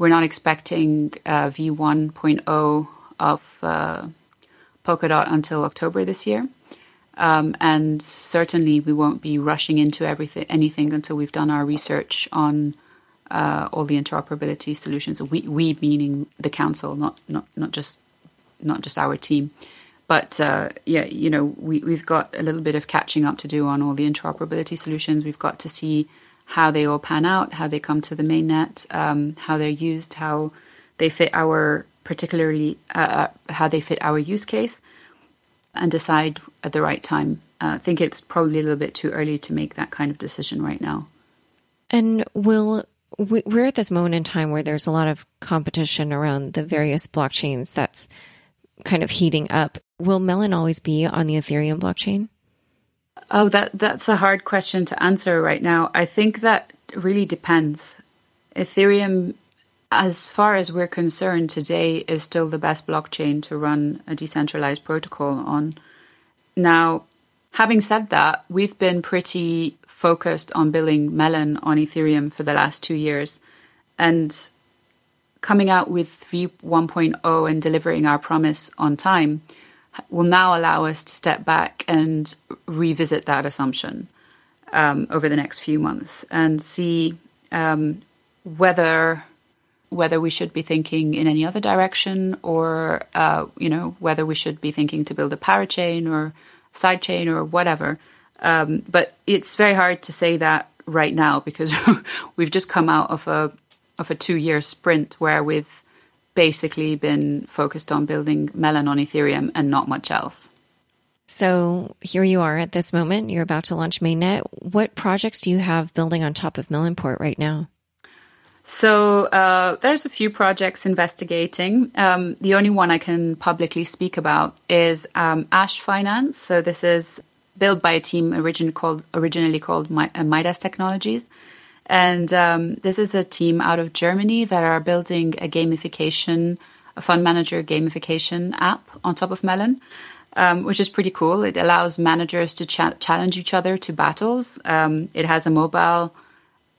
[0.00, 2.88] we're not expecting uh, V1.0
[3.20, 4.06] of uh,
[4.82, 6.48] Polkadot until October this year.
[7.18, 12.30] Um, and certainly we won't be rushing into everything, anything until we've done our research
[12.32, 12.74] on
[13.30, 15.22] uh, all the interoperability solutions.
[15.22, 17.98] We, we meaning the council, not, not, not just,
[18.62, 19.50] not just our team.
[20.06, 23.48] But uh, yeah, you know, we, we've got a little bit of catching up to
[23.48, 25.26] do on all the interoperability solutions.
[25.26, 26.08] We've got to see
[26.50, 30.14] how they all pan out, how they come to the mainnet, um, how they're used,
[30.14, 30.50] how
[30.98, 34.80] they fit our particularly uh, uh, how they fit our use case,
[35.76, 37.40] and decide at the right time.
[37.60, 40.18] Uh, I think it's probably a little bit too early to make that kind of
[40.18, 41.06] decision right now.
[41.88, 42.84] And will
[43.16, 47.06] we're at this moment in time where there's a lot of competition around the various
[47.06, 48.08] blockchains that's
[48.84, 49.78] kind of heating up.
[50.00, 52.28] Will Melon always be on the Ethereum blockchain?
[53.30, 55.90] Oh, that that's a hard question to answer right now.
[55.94, 57.96] I think that really depends.
[58.56, 59.34] Ethereum,
[59.92, 64.84] as far as we're concerned today, is still the best blockchain to run a decentralized
[64.84, 65.76] protocol on.
[66.56, 67.04] Now,
[67.52, 72.82] having said that, we've been pretty focused on building Melon on Ethereum for the last
[72.82, 73.40] two years,
[73.98, 74.50] and
[75.40, 79.42] coming out with V 1.0 and delivering our promise on time
[80.08, 82.34] will now allow us to step back and
[82.66, 84.08] revisit that assumption
[84.72, 87.16] um, over the next few months and see
[87.52, 88.02] um,
[88.44, 89.24] whether
[89.88, 94.34] whether we should be thinking in any other direction or uh, you know whether we
[94.34, 96.32] should be thinking to build a parachain or
[96.72, 97.98] side chain or whatever.
[98.40, 101.72] Um, but it's very hard to say that right now because
[102.36, 103.52] we've just come out of a
[103.98, 105.82] of a two year sprint where we've
[106.34, 110.50] basically been focused on building Melon on Ethereum and not much else.
[111.26, 113.30] So here you are at this moment.
[113.30, 114.42] You're about to launch mainnet.
[114.50, 117.68] What projects do you have building on top of Melonport right now?
[118.64, 121.90] So uh, there's a few projects investigating.
[121.94, 126.36] Um, the only one I can publicly speak about is um, Ash Finance.
[126.36, 127.20] So this is
[127.56, 131.28] built by a team originally called originally called uh, Midas Technologies.
[131.86, 136.58] And um, this is a team out of Germany that are building a gamification,
[136.96, 139.80] a fund manager gamification app on top of Melon,
[140.36, 141.42] um, which is pretty cool.
[141.42, 144.60] It allows managers to cha- challenge each other to battles.
[144.64, 146.14] Um, it has a mobile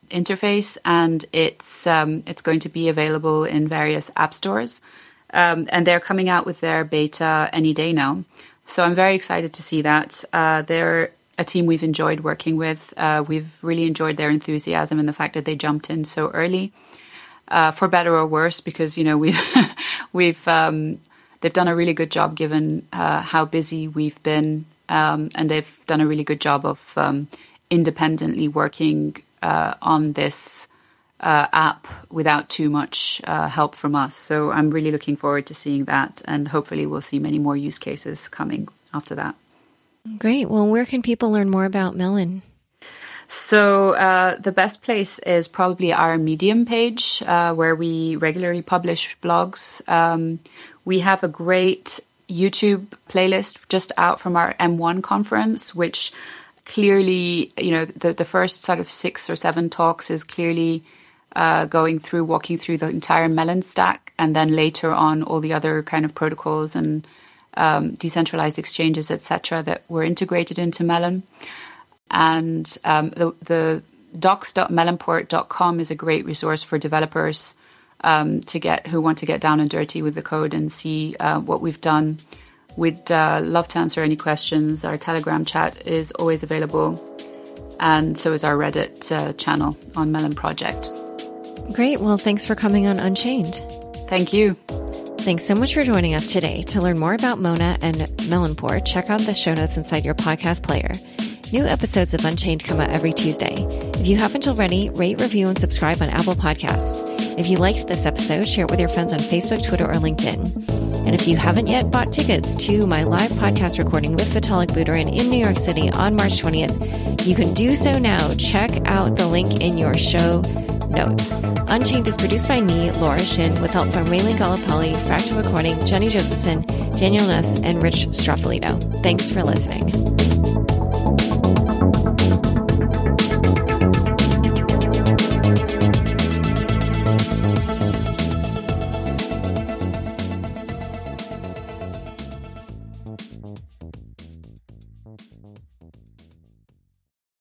[0.10, 4.82] interface and it's um, it's going to be available in various app stores.
[5.34, 8.24] Um, and they're coming out with their beta any day now.
[8.66, 10.24] So I'm very excited to see that.
[10.32, 12.94] Uh, they're a team we've enjoyed working with.
[12.98, 16.72] Uh, we've really enjoyed their enthusiasm and the fact that they jumped in so early,
[17.48, 19.40] uh, for better or worse, because you know we've
[20.14, 21.00] we've um,
[21.42, 25.86] they've done a really good job given uh, how busy we've been, um, and they've
[25.86, 27.28] done a really good job of um,
[27.70, 30.68] independently working uh, on this.
[31.24, 34.16] Uh, app without too much uh, help from us.
[34.16, 37.78] So I'm really looking forward to seeing that, and hopefully we'll see many more use
[37.78, 39.36] cases coming after that.
[40.18, 40.50] Great.
[40.50, 42.42] Well, where can people learn more about Melon?
[43.28, 49.18] So uh, the best place is probably our Medium page, uh, where we regularly publish
[49.22, 49.88] blogs.
[49.88, 50.40] Um,
[50.84, 56.12] we have a great YouTube playlist just out from our M1 conference, which
[56.66, 60.84] clearly, you know, the, the first sort of six or seven talks is clearly
[61.36, 65.54] uh, going through, walking through the entire Melon stack, and then later on all the
[65.54, 67.08] other kind of protocols and
[67.56, 71.24] um, decentralized exchanges, etc., that were integrated into Melon.
[72.10, 73.84] And um, the, the
[74.18, 77.56] docs.melonport.com is a great resource for developers
[78.04, 81.16] um, to get who want to get down and dirty with the code and see
[81.20, 82.18] uh, what we've done.
[82.76, 84.86] We'd uh, love to answer any questions.
[84.86, 87.00] Our Telegram chat is always available,
[87.80, 90.90] and so is our Reddit uh, channel on Melon Project.
[91.74, 92.02] Great.
[92.02, 93.64] Well, thanks for coming on Unchained.
[94.08, 94.58] Thank you.
[95.22, 96.64] Thanks so much for joining us today.
[96.64, 100.64] To learn more about Mona and Melonport, check out the show notes inside your podcast
[100.64, 100.90] player.
[101.52, 103.56] New episodes of Unchained come out every Tuesday.
[104.00, 107.04] If you haven't already, rate, review, and subscribe on Apple Podcasts.
[107.38, 110.70] If you liked this episode, share it with your friends on Facebook, Twitter, or LinkedIn.
[111.06, 115.14] And if you haven't yet bought tickets to my live podcast recording with Vitalik Buterin
[115.14, 118.34] in New York City on March 20th, you can do so now.
[118.36, 120.40] Check out the link in your show
[120.90, 121.34] notes.
[121.68, 126.10] Unchained is produced by me, Laura Shin, with help from Raylan Gallipoli, Fractal Recording, Jenny
[126.10, 126.62] Josephson,
[126.96, 129.02] Daniel Nuss, and Rich Stroffolino.
[129.04, 130.31] Thanks for listening.